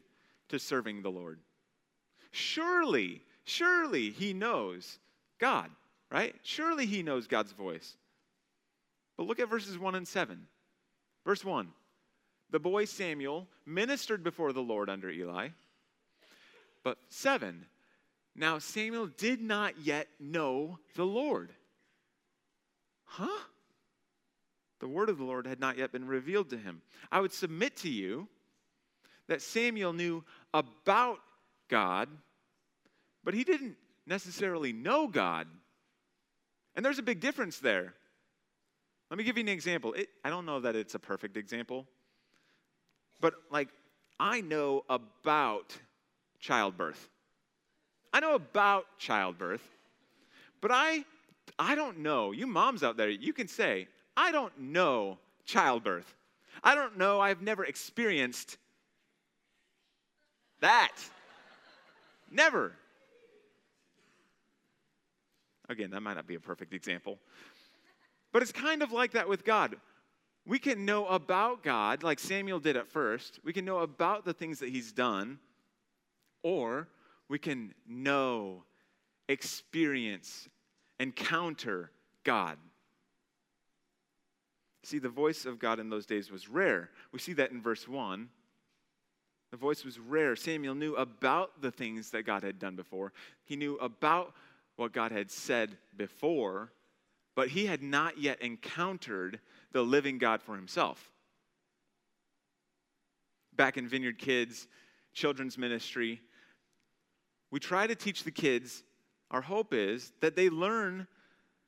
to 0.51 0.60
serving 0.60 1.01
the 1.01 1.12
Lord. 1.12 1.39
Surely, 2.31 3.22
surely 3.43 4.12
he 4.12 4.34
knows 4.34 5.00
God, 5.39 5.70
right? 6.12 6.36
Surely 6.43 6.86
he 6.86 7.03
knows 7.03 7.27
God's 7.27 7.51
voice. 7.51 7.96
But 9.17 9.27
look 9.27 9.39
at 9.39 9.50
verses 9.50 9.77
1 9.77 9.96
and 9.96 10.08
7. 10.08 10.48
Verse 11.25 11.43
1 11.43 11.70
The 12.51 12.60
boy 12.60 12.86
Samuel 12.86 13.48
ministered 13.65 14.24
before 14.24 14.53
the 14.53 14.62
Lord 14.62 14.89
under 14.89 15.10
Eli. 15.10 15.50
But 16.84 16.98
7 17.10 17.65
Now 18.36 18.60
Samuel 18.60 19.08
did 19.08 19.41
not 19.41 19.79
yet 19.84 20.08
know 20.20 20.79
the 20.96 21.05
Lord. 21.05 21.51
Huh? 23.05 23.43
The 24.79 24.88
word 24.88 25.10
of 25.10 25.17
the 25.17 25.24
Lord 25.24 25.46
had 25.46 25.60
not 25.60 25.77
yet 25.77 25.91
been 25.91 26.08
revealed 26.08 26.50
to 26.50 26.58
him. 26.58 26.81
I 27.12 27.22
would 27.22 27.34
submit 27.34 27.77
to 27.77 27.89
you 27.89 28.27
that 29.27 29.41
Samuel 29.41 29.93
knew 29.93 30.24
about 30.53 31.20
God, 31.70 32.10
but 33.24 33.34
he 33.34 33.43
didn't 33.43 33.75
necessarily 34.05 34.74
know 34.74 35.08
God. 35.08 35.48
And 36.75 36.86
there's 36.86 37.00
a 37.00 37.03
big 37.03 37.20
difference 37.20 37.60
there. 37.60 37.93
Let 39.10 39.17
me 39.17 39.24
give 39.24 39.38
you 39.38 39.43
an 39.43 39.50
example. 39.50 39.93
It, 39.93 40.10
I 40.24 40.29
don't 40.29 40.46
know 40.46 40.60
that 40.62 40.75
it's 40.75 40.96
a 40.96 41.00
perfect 41.00 41.36
example, 41.38 41.86
but 43.20 43.34
like, 43.51 43.70
I 44.20 44.41
know 44.41 44.84
about 44.89 45.77
childbirth. 46.39 47.10
I 48.13 48.20
know 48.20 48.36
about 48.36 48.86
childbirth, 48.98 49.67
but 50.62 50.72
I, 50.72 51.03
I 51.58 51.75
don't 51.75 52.00
know. 52.00 52.31
You 52.31 52.48
moms 52.48 52.84
out 52.84 52.98
there, 52.98 53.10
you 53.10 53.34
can 53.34 53.48
say, 53.48 53.88
I 54.15 54.31
don't 54.31 54.58
know 54.60 55.17
childbirth. 55.46 56.15
I 56.63 56.75
don't 56.75 56.98
know. 56.98 57.20
I've 57.20 57.41
never 57.41 57.65
experienced 57.65 58.58
that. 60.62 60.96
Never. 62.32 62.74
Again, 65.70 65.91
that 65.91 66.01
might 66.01 66.15
not 66.15 66.27
be 66.27 66.36
a 66.36 66.39
perfect 66.39 66.74
example. 66.74 67.20
But 68.32 68.41
it's 68.41 68.51
kind 68.51 68.82
of 68.82 68.91
like 68.91 69.12
that 69.12 69.27
with 69.27 69.44
God. 69.44 69.75
We 70.46 70.58
can 70.58 70.86
know 70.86 71.06
about 71.06 71.63
God, 71.63 72.03
like 72.03 72.20
Samuel 72.20 72.60
did 72.60 72.75
at 72.75 72.88
first. 72.88 73.39
We 73.44 73.53
can 73.53 73.65
know 73.65 73.80
about 73.80 74.25
the 74.25 74.34
things 74.34 74.60
that 74.60 74.70
he's 74.70 74.91
done, 74.91 75.39
or 76.41 76.88
we 77.30 77.38
can 77.38 77.74
know, 77.88 78.63
experience, 79.30 80.50
encounter 81.00 81.91
God. 82.24 82.58
See, 84.84 84.98
the 84.98 85.10
voice 85.10 85.46
of 85.46 85.60
God 85.60 85.80
in 85.80 85.89
those 85.89 86.06
days 86.08 86.32
was 86.32 86.50
rare. 86.50 86.89
We 87.12 87.20
see 87.20 87.34
that 87.34 87.51
in 87.51 87.62
verse 87.62 87.88
1. 87.88 88.27
The 89.51 89.58
voice 89.58 89.84
was 89.84 90.00
rare. 90.00 90.36
Samuel 90.36 90.75
knew 90.75 90.96
about 90.96 91.62
the 91.62 91.72
things 91.72 92.12
that 92.12 92.25
God 92.25 92.43
had 92.43 92.58
done 92.58 92.75
before. 92.75 93.12
He 93.43 93.55
knew 93.58 93.75
about 93.77 94.34
what 94.77 94.93
God 94.93 95.12
had 95.12 95.29
said 95.29 95.77
before, 95.96 96.72
but 97.36 97.50
he 97.50 97.65
had 97.65 97.84
not 97.84 98.17
yet 98.17 98.41
encountered 98.41 99.39
the 99.74 99.81
living 99.81 100.17
God 100.17 100.41
for 100.41 100.55
himself. 100.55 101.12
Back 103.53 103.77
in 103.77 103.88
Vineyard 103.88 104.17
Kids, 104.17 104.67
children's 105.13 105.58
ministry, 105.58 106.22
we 107.51 107.60
try 107.60 107.86
to 107.86 107.96
teach 107.96 108.24
the 108.24 108.31
kids, 108.31 108.84
our 109.29 109.41
hope 109.41 109.74
is 109.74 110.13
that 110.22 110.38
they 110.38 110.50
learn 110.50 111.08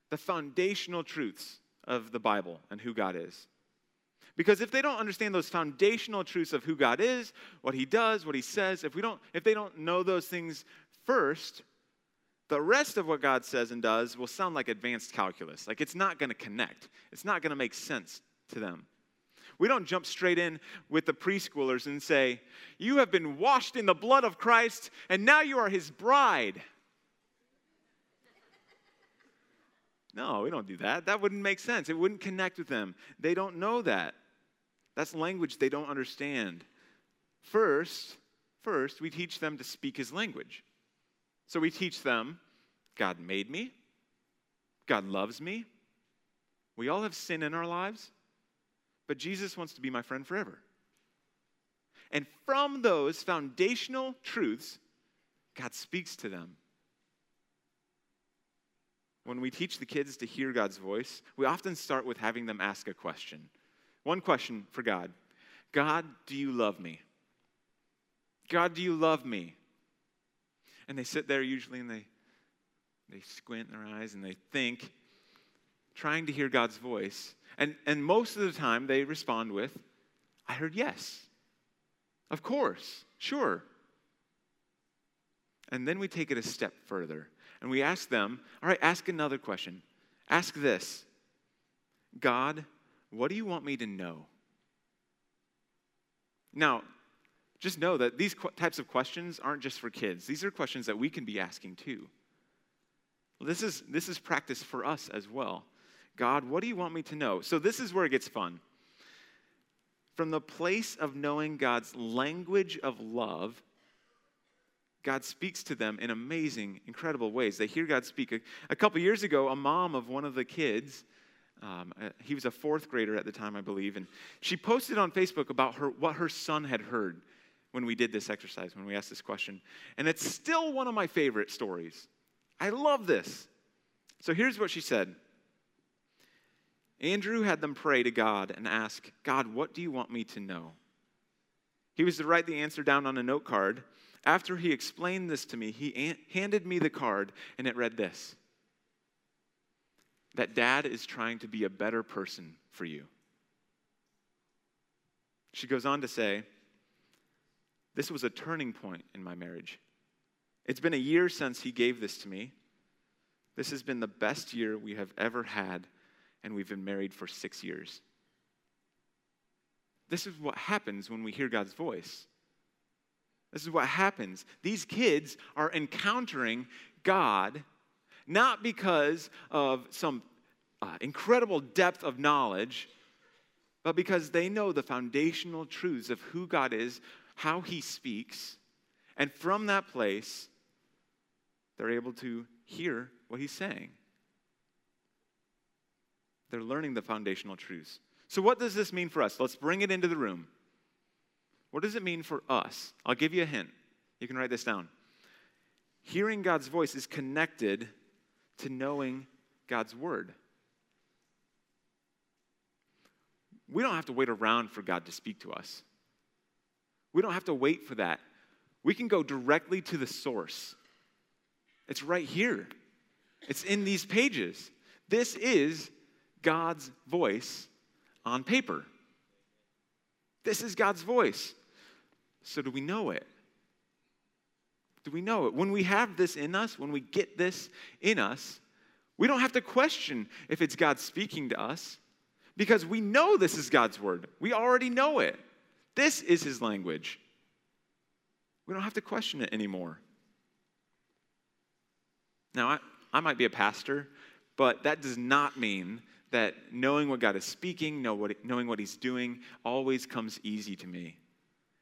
the 0.10 0.18
foundational 0.18 1.04
truths 1.04 1.60
of 1.86 2.12
the 2.12 2.20
Bible 2.20 2.62
and 2.72 2.80
who 2.80 2.94
God 2.94 3.18
is. 3.18 3.48
Because 4.36 4.62
if 4.62 4.72
they 4.72 4.82
don't 4.82 4.98
understand 4.98 5.36
those 5.36 5.50
foundational 5.50 6.24
truths 6.24 6.54
of 6.54 6.64
who 6.64 6.76
God 6.76 7.00
is, 7.00 7.34
what 7.62 7.76
he 7.76 7.86
does, 7.86 8.26
what 8.26 8.36
he 8.36 8.42
says, 8.42 8.84
if 8.84 8.96
we 8.96 9.02
don't 9.02 9.20
if 9.34 9.44
they 9.44 9.54
don't 9.54 9.78
know 9.78 10.02
those 10.02 10.26
things 10.26 10.66
first, 11.06 11.62
the 12.50 12.62
rest 12.62 12.98
of 12.98 13.08
what 13.08 13.22
God 13.22 13.46
says 13.46 13.72
and 13.72 13.82
does 13.82 14.18
will 14.18 14.28
sound 14.28 14.56
like 14.56 14.70
advanced 14.70 15.14
calculus. 15.14 15.68
Like 15.68 15.82
it's 15.82 15.96
not 15.96 16.18
going 16.18 16.30
to 16.30 16.36
connect, 16.36 16.90
it's 17.12 17.26
not 17.26 17.42
going 17.42 17.52
to 17.52 17.56
make 17.56 17.74
sense 17.74 18.22
to 18.50 18.60
them. 18.60 18.86
We 19.60 19.68
don't 19.68 19.86
jump 19.86 20.06
straight 20.06 20.40
in 20.40 20.60
with 20.90 21.06
the 21.06 21.14
preschoolers 21.14 21.86
and 21.86 22.02
say, 22.02 22.42
You 22.80 22.98
have 22.98 23.12
been 23.12 23.38
washed 23.38 23.76
in 23.76 23.86
the 23.86 23.94
blood 23.94 24.24
of 24.24 24.40
Christ, 24.40 24.90
and 25.10 25.24
now 25.24 25.42
you 25.42 25.60
are 25.60 25.70
his 25.70 25.92
bride. 25.92 26.62
No, 30.16 30.42
we 30.42 30.50
don't 30.50 30.68
do 30.68 30.78
that. 30.78 31.06
That 31.06 31.22
wouldn't 31.22 31.42
make 31.42 31.60
sense. 31.60 31.90
It 31.90 31.98
wouldn't 31.98 32.22
connect 32.22 32.58
with 32.58 32.68
them. 32.68 32.96
They 33.20 33.34
don't 33.34 33.58
know 33.58 33.82
that. 33.84 34.14
That's 34.96 35.16
language 35.16 35.58
they 35.58 35.70
don't 35.70 35.90
understand. 35.90 36.64
First, 37.42 38.18
first, 38.64 39.02
we 39.02 39.10
teach 39.10 39.40
them 39.40 39.58
to 39.58 39.64
speak 39.64 39.98
his 39.98 40.14
language. 40.14 40.64
So 41.48 41.60
we 41.60 41.72
teach 41.72 42.04
them 42.04 42.40
God 42.96 43.20
made 43.20 43.50
me, 43.50 43.72
God 44.88 45.06
loves 45.06 45.42
me. 45.42 45.66
We 46.76 46.90
all 46.90 47.04
have 47.04 47.16
sin 47.16 47.44
in 47.44 47.54
our 47.54 47.66
lives, 47.66 48.12
but 49.08 49.18
Jesus 49.18 49.58
wants 49.58 49.74
to 49.74 49.82
be 49.82 49.90
my 49.90 50.02
friend 50.02 50.26
forever. 50.26 50.60
And 52.12 52.26
from 52.46 52.82
those 52.82 53.22
foundational 53.22 54.16
truths, 54.24 54.80
God 55.56 55.74
speaks 55.74 56.16
to 56.18 56.30
them. 56.30 56.56
When 59.26 59.40
we 59.40 59.52
teach 59.52 59.80
the 59.80 59.86
kids 59.86 60.18
to 60.18 60.26
hear 60.26 60.52
God's 60.52 60.78
voice, 60.78 61.22
we 61.38 61.46
often 61.46 61.76
start 61.76 62.06
with 62.06 62.18
having 62.18 62.46
them 62.46 62.60
ask 62.60 62.88
a 62.88 62.94
question. 62.94 63.50
One 64.04 64.22
question 64.22 64.66
for 64.72 64.84
God 64.84 65.12
God, 65.72 66.06
do 66.28 66.36
you 66.36 66.52
love 66.52 66.80
me? 66.80 67.02
God, 68.50 68.76
do 68.76 68.82
you 68.82 68.96
love 68.96 69.26
me? 69.26 69.56
And 70.88 70.98
they 70.98 71.04
sit 71.04 71.28
there 71.28 71.42
usually 71.42 71.80
and 71.80 71.90
they, 71.90 72.06
they 73.10 73.22
squint 73.22 73.72
their 73.72 73.84
eyes 73.84 74.14
and 74.14 74.24
they 74.24 74.36
think, 74.52 74.92
trying 75.96 76.26
to 76.28 76.32
hear 76.32 76.50
God's 76.50 76.78
voice. 76.78 77.34
And, 77.58 77.76
and 77.86 78.04
most 78.04 78.36
of 78.36 78.44
the 78.44 78.52
time 78.52 78.86
they 78.86 79.04
respond 79.04 79.52
with, 79.52 79.72
I 80.48 80.54
heard 80.54 80.76
yes. 80.76 81.22
Of 82.30 82.44
course, 82.44 83.06
sure. 83.18 83.64
And 85.70 85.88
then 85.88 86.00
we 86.00 86.08
take 86.08 86.30
it 86.30 86.38
a 86.38 86.44
step 86.44 86.74
further 86.86 87.30
and 87.62 87.72
we 87.72 87.82
ask 87.82 88.10
them, 88.10 88.42
all 88.62 88.70
right, 88.70 88.80
ask 88.82 89.08
another 89.08 89.38
question. 89.38 89.82
Ask 90.30 90.54
this 90.56 91.06
God, 92.20 92.66
what 93.14 93.30
do 93.30 93.36
you 93.36 93.46
want 93.46 93.64
me 93.64 93.78
to 93.78 93.86
know? 93.86 94.26
Now, 96.54 96.84
just 97.60 97.80
know 97.80 97.98
that 97.98 98.18
these 98.18 98.36
types 98.56 98.80
of 98.80 98.88
questions 98.88 99.40
aren't 99.40 99.62
just 99.62 99.80
for 99.80 99.90
kids. 99.90 100.28
These 100.28 100.44
are 100.44 100.52
questions 100.52 100.86
that 100.88 100.98
we 100.98 101.10
can 101.10 101.26
be 101.26 101.40
asking 101.40 101.76
too. 101.76 102.08
This 103.40 103.64
is, 103.64 103.84
this 103.90 104.10
is 104.10 104.20
practice 104.20 104.62
for 104.62 104.86
us 104.86 105.10
as 105.14 105.30
well. 105.30 105.64
God, 106.16 106.44
what 106.44 106.62
do 106.62 106.68
you 106.68 106.76
want 106.76 106.94
me 106.94 107.02
to 107.04 107.16
know? 107.16 107.42
So, 107.42 107.60
this 107.60 107.80
is 107.80 107.94
where 107.94 108.06
it 108.06 108.10
gets 108.10 108.28
fun. 108.28 108.60
From 110.16 110.30
the 110.30 110.42
place 110.42 110.96
of 110.96 111.16
knowing 111.16 111.58
God's 111.58 111.96
language 111.96 112.78
of 112.84 113.00
love, 113.00 113.62
God 115.02 115.26
speaks 115.26 115.64
to 115.64 115.76
them 115.76 115.98
in 116.00 116.12
amazing, 116.12 116.82
incredible 116.86 117.32
ways. 117.32 117.58
They 117.58 117.66
hear 117.66 117.86
God 117.86 118.06
speak. 118.06 118.32
A, 118.32 118.40
a 118.70 118.76
couple 118.76 119.02
years 119.02 119.24
ago, 119.24 119.50
a 119.50 119.56
mom 119.56 119.96
of 119.96 120.08
one 120.08 120.24
of 120.24 120.36
the 120.36 120.46
kids, 120.46 121.04
um, 121.64 121.94
uh, 122.02 122.10
he 122.22 122.36
was 122.36 122.46
a 122.46 122.52
fourth 122.52 122.90
grader 122.90 123.16
at 123.16 123.26
the 123.26 123.32
time, 123.32 123.56
I 123.56 123.62
believe, 123.62 123.96
and 123.96 124.06
she 124.42 124.58
posted 124.58 124.98
on 124.98 125.12
Facebook 125.12 125.50
about 125.50 125.76
her, 125.76 125.90
what 125.90 126.16
her 126.16 126.28
son 126.28 126.66
had 126.66 126.82
heard 126.82 127.22
when 127.72 127.86
we 127.86 127.96
did 127.96 128.12
this 128.12 128.30
exercise, 128.30 128.76
when 128.76 128.86
we 128.86 128.96
asked 128.96 129.10
this 129.10 129.22
question. 129.22 129.62
And 129.98 130.08
it's 130.08 130.26
still 130.30 130.74
one 130.74 130.88
of 130.88 130.94
my 130.94 131.08
favorite 131.08 131.50
stories. 131.50 132.08
I 132.60 132.70
love 132.70 133.08
this. 133.08 133.48
So 134.20 134.34
here's 134.34 134.60
what 134.60 134.70
she 134.70 134.82
said 134.82 135.16
Andrew 137.00 137.42
had 137.42 137.62
them 137.62 137.76
pray 137.76 138.04
to 138.04 138.12
God 138.12 138.54
and 138.56 138.68
ask, 138.68 139.12
God, 139.24 139.54
what 139.54 139.74
do 139.74 139.82
you 139.82 139.92
want 139.92 140.12
me 140.12 140.24
to 140.26 140.40
know? 140.40 140.74
He 141.96 142.04
was 142.04 142.18
to 142.18 142.26
write 142.26 142.48
the 142.48 142.62
answer 142.62 142.84
down 142.84 143.06
on 143.06 143.18
a 143.18 143.24
note 143.24 143.46
card. 143.46 143.84
After 144.26 144.56
he 144.56 144.72
explained 144.72 145.30
this 145.30 145.44
to 145.46 145.58
me, 145.58 145.72
he 145.72 146.16
handed 146.32 146.66
me 146.66 146.80
the 146.80 146.90
card, 146.90 147.34
and 147.58 147.68
it 147.68 147.76
read 147.76 147.98
this 147.98 148.36
that 150.36 150.56
dad 150.56 150.86
is 150.86 151.06
trying 151.06 151.40
to 151.40 151.48
be 151.48 151.64
a 151.64 151.70
better 151.70 152.04
person 152.04 152.56
for 152.72 152.86
you. 152.86 153.06
She 155.54 155.68
goes 155.68 155.86
on 155.86 156.02
to 156.02 156.08
say, 156.08 156.44
this 157.96 158.10
was 158.10 158.24
a 158.24 158.30
turning 158.30 158.74
point 158.74 159.04
in 159.14 159.24
my 159.24 159.36
marriage. 159.36 159.80
It's 160.66 160.80
been 160.80 160.94
a 160.94 160.98
year 160.98 161.30
since 161.30 161.62
he 161.62 161.72
gave 161.72 162.02
this 162.02 162.18
to 162.20 162.28
me. 162.28 162.54
This 163.56 163.70
has 163.70 163.84
been 163.84 164.00
the 164.00 164.08
best 164.08 164.54
year 164.54 164.78
we 164.78 164.96
have 164.96 165.14
ever 165.18 165.44
had, 165.44 165.86
and 166.44 166.56
we've 166.56 166.70
been 166.70 166.84
married 166.84 167.14
for 167.14 167.28
six 167.28 167.64
years. 167.64 168.02
This 170.10 170.26
is 170.26 170.34
what 170.40 170.58
happens 170.58 171.10
when 171.10 171.24
we 171.24 171.32
hear 171.32 171.50
God's 171.50 171.74
voice. 171.74 172.26
This 173.52 173.62
is 173.62 173.70
what 173.70 173.86
happens. 173.86 174.46
These 174.64 174.86
kids 174.86 175.38
are 175.56 175.72
encountering 175.72 176.66
God 177.04 177.64
not 178.28 178.64
because 178.64 179.30
of 179.52 179.88
some 179.90 180.24
uh, 180.82 180.98
incredible 181.02 181.60
depth 181.60 182.04
of 182.04 182.20
knowledge, 182.20 182.90
but 183.84 183.96
because 183.96 184.30
they 184.30 184.50
know 184.50 184.72
the 184.72 184.84
foundational 184.84 185.66
truths 185.66 186.10
of 186.10 186.20
who 186.22 186.48
God 186.48 186.74
is, 186.74 187.02
how 187.36 187.62
he 187.62 187.82
speaks, 187.82 188.58
and 189.18 189.32
from 189.32 189.68
that 189.68 189.88
place, 189.88 190.48
they're 191.78 191.92
able 191.92 192.14
to 192.14 192.46
hear 192.66 193.10
what 193.28 193.40
he's 193.40 193.52
saying. 193.52 193.90
They're 196.50 196.62
learning 196.62 196.94
the 196.94 197.02
foundational 197.02 197.56
truths. 197.56 198.00
So, 198.28 198.42
what 198.42 198.60
does 198.60 198.76
this 198.76 198.94
mean 198.94 199.10
for 199.10 199.22
us? 199.22 199.40
Let's 199.40 199.56
bring 199.56 199.82
it 199.82 199.92
into 199.92 200.08
the 200.08 200.18
room. 200.18 200.48
What 201.72 201.84
does 201.84 201.96
it 201.96 202.04
mean 202.04 202.24
for 202.24 202.44
us? 202.50 202.94
I'll 203.06 203.16
give 203.16 203.34
you 203.34 203.44
a 203.44 203.48
hint. 203.48 203.70
You 204.20 204.28
can 204.28 204.38
write 204.38 204.52
this 204.52 204.64
down. 204.64 204.90
Hearing 206.04 206.42
God's 206.42 206.68
voice 206.68 206.94
is 206.96 207.08
connected 207.08 207.90
to 208.60 208.70
knowing 208.70 209.28
God's 209.68 209.96
word. 209.96 210.34
We 213.72 213.82
don't 213.82 213.96
have 213.96 214.06
to 214.06 214.14
wait 214.14 214.30
around 214.30 214.72
for 214.72 214.82
God 214.82 215.06
to 215.06 215.12
speak 215.12 215.42
to 215.42 215.52
us. 215.52 215.82
We 217.12 217.22
don't 217.22 217.34
have 217.34 217.46
to 217.46 217.54
wait 217.54 217.88
for 217.88 217.96
that. 217.96 218.20
We 218.84 218.94
can 218.94 219.08
go 219.08 219.24
directly 219.24 219.82
to 219.82 219.98
the 219.98 220.08
source. 220.08 220.76
It's 221.88 222.04
right 222.04 222.26
here, 222.26 222.68
it's 223.48 223.64
in 223.64 223.84
these 223.84 224.06
pages. 224.06 224.72
This 225.10 225.36
is 225.36 225.90
God's 226.42 226.90
voice 227.08 227.68
on 228.26 228.44
paper. 228.44 228.84
This 230.44 230.62
is 230.62 230.76
God's 230.76 231.02
voice. 231.02 231.54
So, 232.44 232.62
do 232.62 232.72
we 232.72 232.82
know 232.82 233.12
it? 233.12 233.26
Do 235.04 235.12
we 235.12 235.22
know 235.22 235.48
it? 235.48 235.54
When 235.54 235.72
we 235.72 235.84
have 235.84 236.16
this 236.16 236.36
in 236.36 236.56
us, 236.56 236.80
when 236.80 236.92
we 236.92 237.02
get 237.02 237.38
this 237.38 237.70
in 238.02 238.20
us, 238.20 238.60
we 239.18 239.28
don't 239.28 239.42
have 239.42 239.52
to 239.54 239.62
question 239.62 240.28
if 240.50 240.62
it's 240.62 240.76
God 240.76 241.00
speaking 241.00 241.50
to 241.50 241.60
us 241.60 241.98
because 242.58 242.86
we 242.86 243.02
know 243.02 243.38
this 243.38 243.58
is 243.58 243.70
God's 243.70 244.00
word. 244.00 244.28
We 244.40 244.54
already 244.54 244.90
know 244.90 245.20
it. 245.20 245.38
This 245.96 246.22
is 246.22 246.42
his 246.44 246.62
language. 246.62 247.20
We 248.66 248.74
don't 248.74 248.84
have 248.84 248.94
to 248.94 249.02
question 249.02 249.42
it 249.42 249.50
anymore. 249.52 250.00
Now, 252.56 252.70
I, 252.70 252.80
I 253.12 253.20
might 253.20 253.38
be 253.38 253.46
a 253.46 253.50
pastor, 253.50 254.08
but 254.58 254.84
that 254.84 255.02
does 255.02 255.18
not 255.18 255.60
mean 255.60 256.02
that 256.32 256.56
knowing 256.72 257.10
what 257.10 257.20
God 257.20 257.36
is 257.36 257.46
speaking, 257.46 258.02
know 258.02 258.16
what, 258.16 258.44
knowing 258.44 258.68
what 258.68 258.80
he's 258.80 258.98
doing, 258.98 259.42
always 259.64 260.06
comes 260.06 260.40
easy 260.44 260.76
to 260.78 260.88
me. 260.88 261.18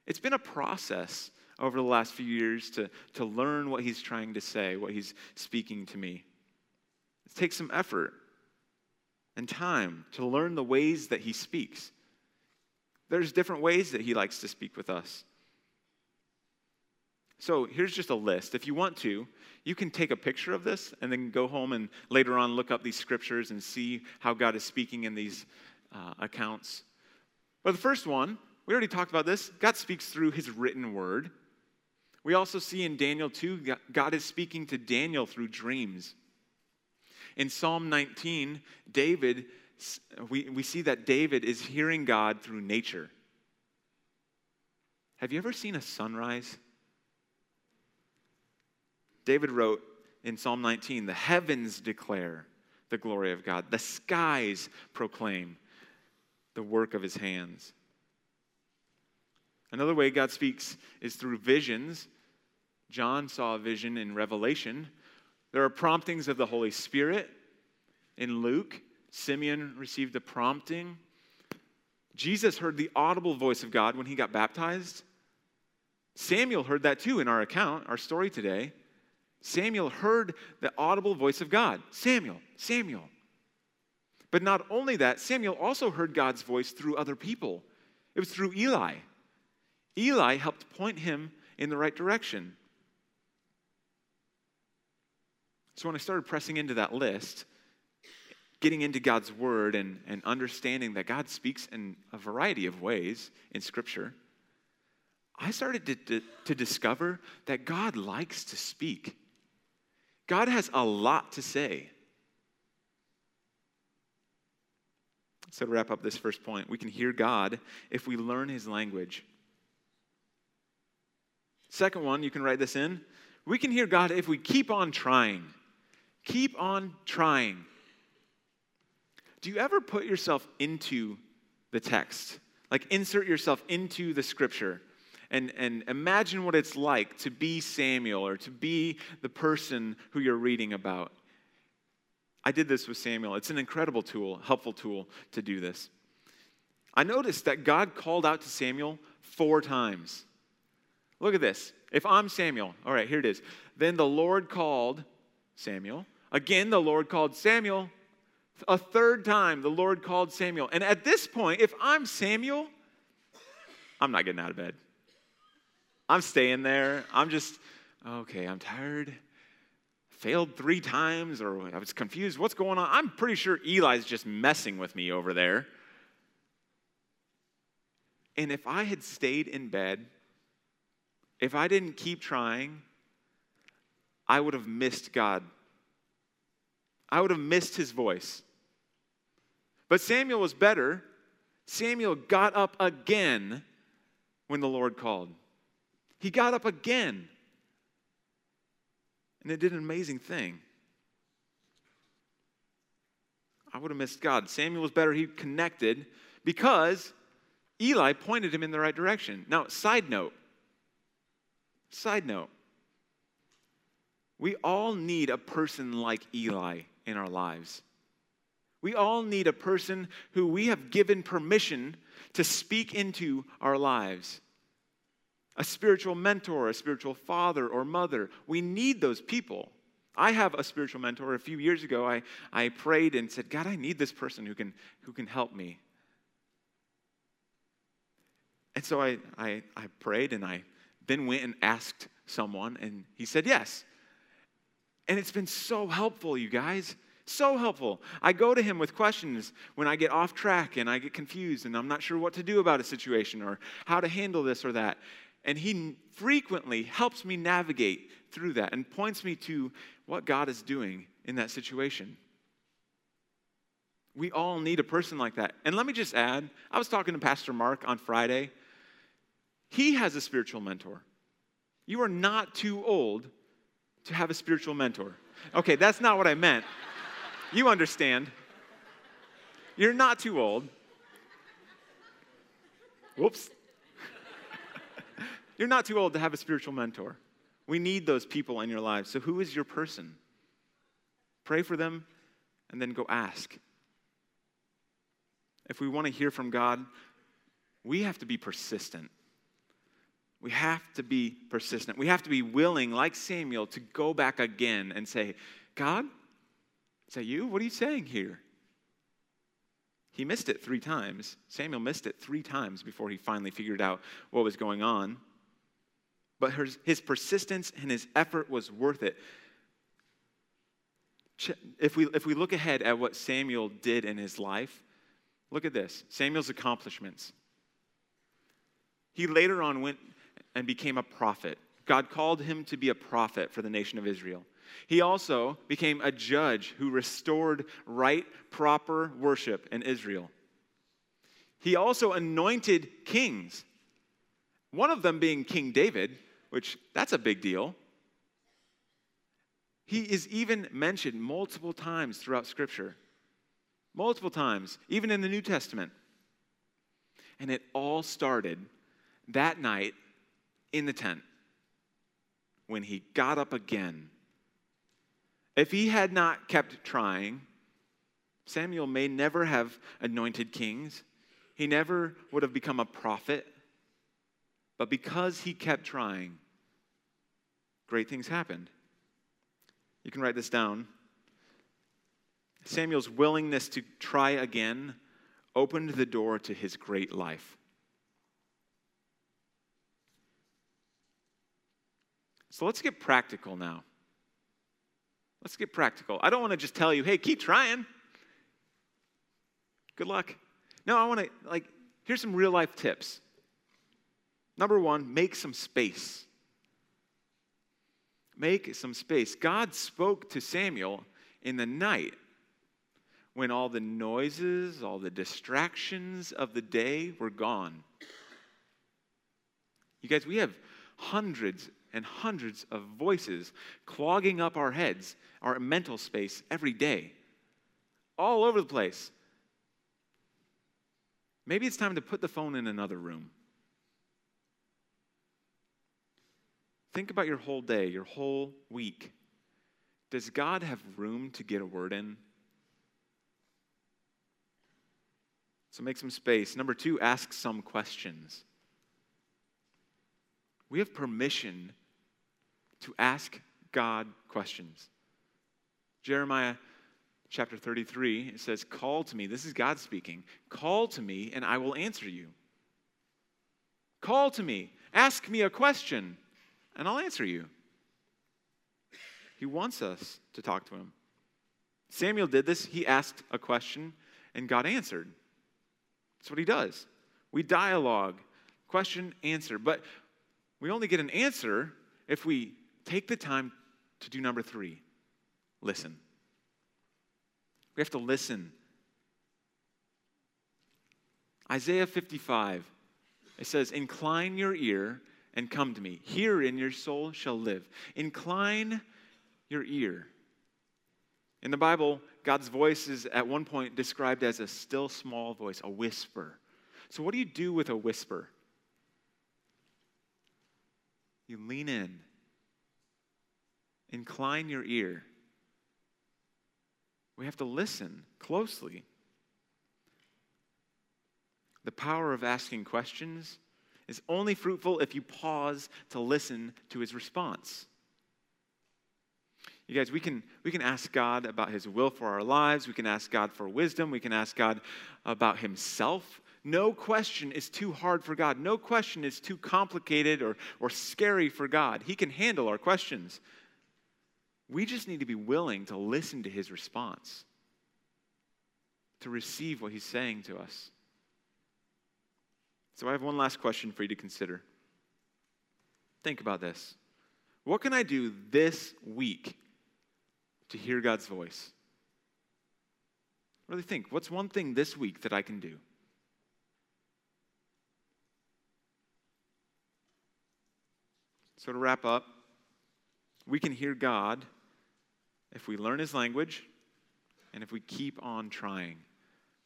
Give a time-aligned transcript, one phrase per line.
[0.07, 1.31] It's been a process
[1.61, 5.13] over the last few years to, to learn what he's trying to say, what he's
[5.35, 6.23] speaking to me.
[7.27, 8.13] It takes some effort
[9.37, 11.91] and time to learn the ways that he speaks.
[13.11, 15.25] There's different ways that He likes to speak with us.
[17.39, 18.55] So here's just a list.
[18.55, 19.27] If you want to,
[19.65, 22.71] you can take a picture of this and then go home and later on look
[22.71, 25.45] up these scriptures and see how God is speaking in these
[25.93, 26.83] uh, accounts.
[27.63, 29.49] But the first one, we already talked about this.
[29.59, 31.31] God speaks through his written word.
[32.23, 36.15] We also see in Daniel 2, God is speaking to Daniel through dreams.
[37.35, 39.45] In Psalm 19, David
[40.29, 43.09] we, we see that David is hearing God through nature.
[45.17, 46.57] Have you ever seen a sunrise?
[49.25, 49.81] David wrote
[50.23, 52.45] in Psalm 19 the heavens declare
[52.89, 55.57] the glory of God, the skies proclaim
[56.55, 57.73] the work of his hands.
[59.71, 62.07] Another way God speaks is through visions.
[62.89, 64.89] John saw a vision in Revelation.
[65.53, 67.29] There are promptings of the Holy Spirit
[68.17, 68.81] in Luke.
[69.11, 70.97] Simeon received a prompting.
[72.15, 75.03] Jesus heard the audible voice of God when he got baptized.
[76.15, 78.73] Samuel heard that too in our account, our story today.
[79.41, 83.09] Samuel heard the audible voice of God Samuel, Samuel.
[84.29, 87.63] But not only that, Samuel also heard God's voice through other people.
[88.15, 88.95] It was through Eli.
[89.97, 92.55] Eli helped point him in the right direction.
[95.75, 97.45] So when I started pressing into that list,
[98.59, 103.31] getting into God's word and, and understanding that God speaks in a variety of ways
[103.51, 104.13] in Scripture,
[105.39, 109.17] I started to, to, to discover that God likes to speak.
[110.27, 111.89] God has a lot to say.
[115.49, 118.67] So, to wrap up this first point, we can hear God if we learn his
[118.67, 119.25] language.
[121.71, 123.01] Second one, you can write this in.
[123.45, 125.45] We can hear God if we keep on trying.
[126.25, 127.65] Keep on trying.
[129.41, 131.17] Do you ever put yourself into
[131.71, 132.39] the text?
[132.69, 134.81] Like insert yourself into the scripture
[135.31, 140.19] and, and imagine what it's like to be Samuel or to be the person who
[140.19, 141.13] you're reading about.
[142.43, 143.35] I did this with Samuel.
[143.35, 145.89] It's an incredible tool, helpful tool to do this.
[146.93, 150.25] I noticed that God called out to Samuel four times.
[151.21, 151.71] Look at this.
[151.91, 153.41] If I'm Samuel, all right, here it is.
[153.77, 155.03] Then the Lord called
[155.55, 156.05] Samuel.
[156.31, 157.89] Again, the Lord called Samuel.
[158.67, 160.69] A third time, the Lord called Samuel.
[160.71, 162.67] And at this point, if I'm Samuel,
[163.99, 164.73] I'm not getting out of bed.
[166.09, 167.05] I'm staying there.
[167.13, 167.59] I'm just,
[168.05, 169.13] okay, I'm tired.
[170.09, 172.39] Failed three times, or I was confused.
[172.39, 172.87] What's going on?
[172.91, 175.67] I'm pretty sure Eli's just messing with me over there.
[178.37, 180.05] And if I had stayed in bed,
[181.41, 182.83] if I didn't keep trying,
[184.27, 185.43] I would have missed God.
[187.09, 188.43] I would have missed his voice.
[189.89, 191.03] But Samuel was better.
[191.65, 193.63] Samuel got up again
[194.47, 195.33] when the Lord called.
[196.19, 197.27] He got up again.
[199.43, 200.59] And it did an amazing thing.
[203.73, 204.49] I would have missed God.
[204.49, 205.11] Samuel was better.
[205.13, 206.05] He connected
[206.45, 207.11] because
[207.81, 209.45] Eli pointed him in the right direction.
[209.49, 210.33] Now, side note,
[211.91, 212.49] side note,
[214.39, 217.83] we all need a person like Eli in our lives.
[218.81, 221.95] We all need a person who we have given permission
[222.33, 224.41] to speak into our lives.
[225.57, 228.31] A spiritual mentor, a spiritual father or mother.
[228.47, 229.71] We need those people.
[230.15, 231.35] I have a spiritual mentor.
[231.35, 234.55] A few years ago, I, I prayed and said, God, I need this person who
[234.55, 235.77] can, who can help me.
[238.75, 240.63] And so I, I, I prayed and I
[241.07, 243.83] then went and asked someone, and he said yes.
[245.07, 246.95] And it's been so helpful, you guys.
[247.25, 248.01] So helpful.
[248.21, 251.65] I go to him with questions when I get off track and I get confused
[251.65, 254.65] and I'm not sure what to do about a situation or how to handle this
[254.65, 254.97] or that.
[255.45, 259.71] And he frequently helps me navigate through that and points me to
[260.05, 262.17] what God is doing in that situation.
[264.15, 265.53] We all need a person like that.
[265.63, 268.51] And let me just add I was talking to Pastor Mark on Friday.
[269.71, 271.01] He has a spiritual mentor.
[271.87, 273.27] You are not too old
[274.03, 275.15] to have a spiritual mentor.
[275.55, 276.65] Okay, that's not what I meant.
[277.53, 278.29] You understand.
[279.77, 280.67] You're not too old.
[283.15, 283.49] Whoops.
[285.57, 287.15] You're not too old to have a spiritual mentor.
[287.65, 289.09] We need those people in your lives.
[289.09, 290.15] So, who is your person?
[291.45, 292.05] Pray for them
[292.71, 293.57] and then go ask.
[295.69, 296.85] If we want to hear from God,
[297.85, 299.09] we have to be persistent.
[300.41, 301.97] We have to be persistent.
[301.97, 305.35] We have to be willing, like Samuel, to go back again and say,
[305.75, 306.05] God,
[307.07, 307.45] is that you?
[307.45, 308.39] What are you saying here?
[310.11, 311.37] He missed it three times.
[311.47, 314.01] Samuel missed it three times before he finally figured out
[314.31, 315.17] what was going on.
[316.39, 319.17] But his, his persistence and his effort was worth it.
[321.79, 324.83] If we, if we look ahead at what Samuel did in his life,
[325.49, 327.31] look at this Samuel's accomplishments.
[329.13, 329.97] He later on went
[330.55, 331.57] and became a prophet.
[331.85, 334.43] God called him to be a prophet for the nation of Israel.
[334.87, 340.29] He also became a judge who restored right, proper worship in Israel.
[341.59, 343.65] He also anointed kings,
[344.71, 346.17] one of them being King David,
[346.49, 347.75] which that's a big deal.
[349.85, 352.95] He is even mentioned multiple times throughout Scripture.
[353.93, 355.91] Multiple times, even in the New Testament.
[357.39, 358.65] And it all started
[359.27, 359.93] that night
[360.71, 361.21] in the tent
[362.67, 364.09] when he got up again.
[365.55, 367.41] If he had not kept trying,
[368.45, 371.03] Samuel may never have anointed kings.
[371.55, 373.45] He never would have become a prophet.
[374.77, 376.37] But because he kept trying,
[377.87, 378.69] great things happened.
[380.03, 380.87] You can write this down.
[382.63, 384.95] Samuel's willingness to try again
[385.55, 387.57] opened the door to his great life.
[392.51, 393.83] So let's get practical now.
[395.41, 396.19] Let's get practical.
[396.21, 397.85] I don't want to just tell you, hey, keep trying.
[399.95, 400.35] Good luck.
[400.85, 401.65] No, I want to, like,
[402.03, 403.21] here's some real life tips.
[404.57, 406.25] Number one, make some space.
[408.37, 409.33] Make some space.
[409.33, 411.03] God spoke to Samuel
[411.41, 412.13] in the night
[413.33, 417.83] when all the noises, all the distractions of the day were gone.
[420.01, 420.53] You guys, we have
[420.97, 423.51] hundreds and hundreds of voices
[423.85, 427.11] clogging up our heads, our mental space every day,
[428.17, 429.11] all over the place.
[431.45, 433.31] Maybe it's time to put the phone in another room.
[436.93, 439.11] Think about your whole day, your whole week.
[440.09, 442.17] Does God have room to get a word in?
[445.71, 446.57] So make some space.
[446.57, 448.43] Number two, ask some questions.
[450.69, 451.71] We have permission
[452.81, 453.39] to ask
[453.71, 454.89] God questions.
[456.03, 456.55] Jeremiah
[457.29, 459.27] chapter 33, it says, Call to me.
[459.27, 460.23] This is God speaking.
[460.49, 462.27] Call to me, and I will answer you.
[464.01, 464.71] Call to me.
[464.93, 466.17] Ask me a question,
[466.75, 467.45] and I'll answer you.
[469.37, 470.91] He wants us to talk to him.
[471.89, 472.65] Samuel did this.
[472.65, 473.93] He asked a question,
[474.35, 475.07] and God answered.
[476.19, 476.85] That's what he does.
[477.31, 478.19] We dialogue,
[478.67, 479.57] question, answer.
[479.57, 479.81] But
[480.59, 481.73] we only get an answer
[482.07, 482.53] if we
[482.85, 483.51] take the time
[484.01, 484.81] to do number three
[485.61, 485.97] listen.
[487.75, 488.51] We have to listen.
[491.51, 492.65] Isaiah 55,
[493.37, 495.01] it says, Incline your ear
[495.33, 496.01] and come to me.
[496.03, 497.67] Herein your soul shall live.
[497.95, 498.81] Incline
[499.49, 500.07] your ear.
[501.43, 505.61] In the Bible, God's voice is at one point described as a still small voice,
[505.63, 506.39] a whisper.
[506.89, 508.29] So, what do you do with a whisper?
[511.27, 511.99] You lean in,
[513.91, 515.03] incline your ear.
[517.17, 518.83] We have to listen closely.
[521.63, 523.37] The power of asking questions
[523.87, 527.67] is only fruitful if you pause to listen to his response.
[529.67, 532.67] You guys, we can, we can ask God about his will for our lives.
[532.67, 533.91] We can ask God for wisdom.
[533.91, 534.59] We can ask God
[535.05, 536.21] about himself.
[536.43, 538.39] No question is too hard for God.
[538.39, 541.83] No question is too complicated or, or scary for God.
[541.85, 543.21] He can handle our questions.
[544.51, 547.23] We just need to be willing to listen to his response,
[548.99, 550.71] to receive what he's saying to us.
[552.75, 554.41] So I have one last question for you to consider.
[556.03, 556.75] Think about this.
[557.45, 559.37] What can I do this week
[560.49, 561.51] to hear God's voice?
[563.47, 565.57] Really think what's one thing this week that I can do?
[571.37, 572.05] So, to wrap up,
[573.25, 574.25] we can hear God
[575.33, 576.43] if we learn his language
[577.33, 578.77] and if we keep on trying.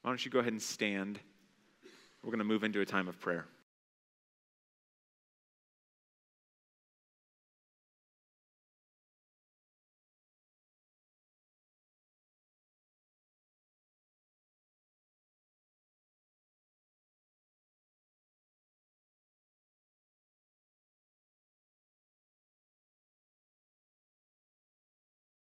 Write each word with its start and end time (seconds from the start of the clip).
Why 0.02 0.12
don't 0.12 0.24
you 0.24 0.32
go 0.32 0.40
ahead 0.40 0.54
and 0.54 0.62
stand? 0.62 1.20
We're 2.24 2.32
going 2.32 2.40
to 2.40 2.46
move 2.46 2.64
into 2.64 2.82
a 2.82 2.86
time 2.86 3.08
of 3.08 3.20
prayer. 3.20 3.46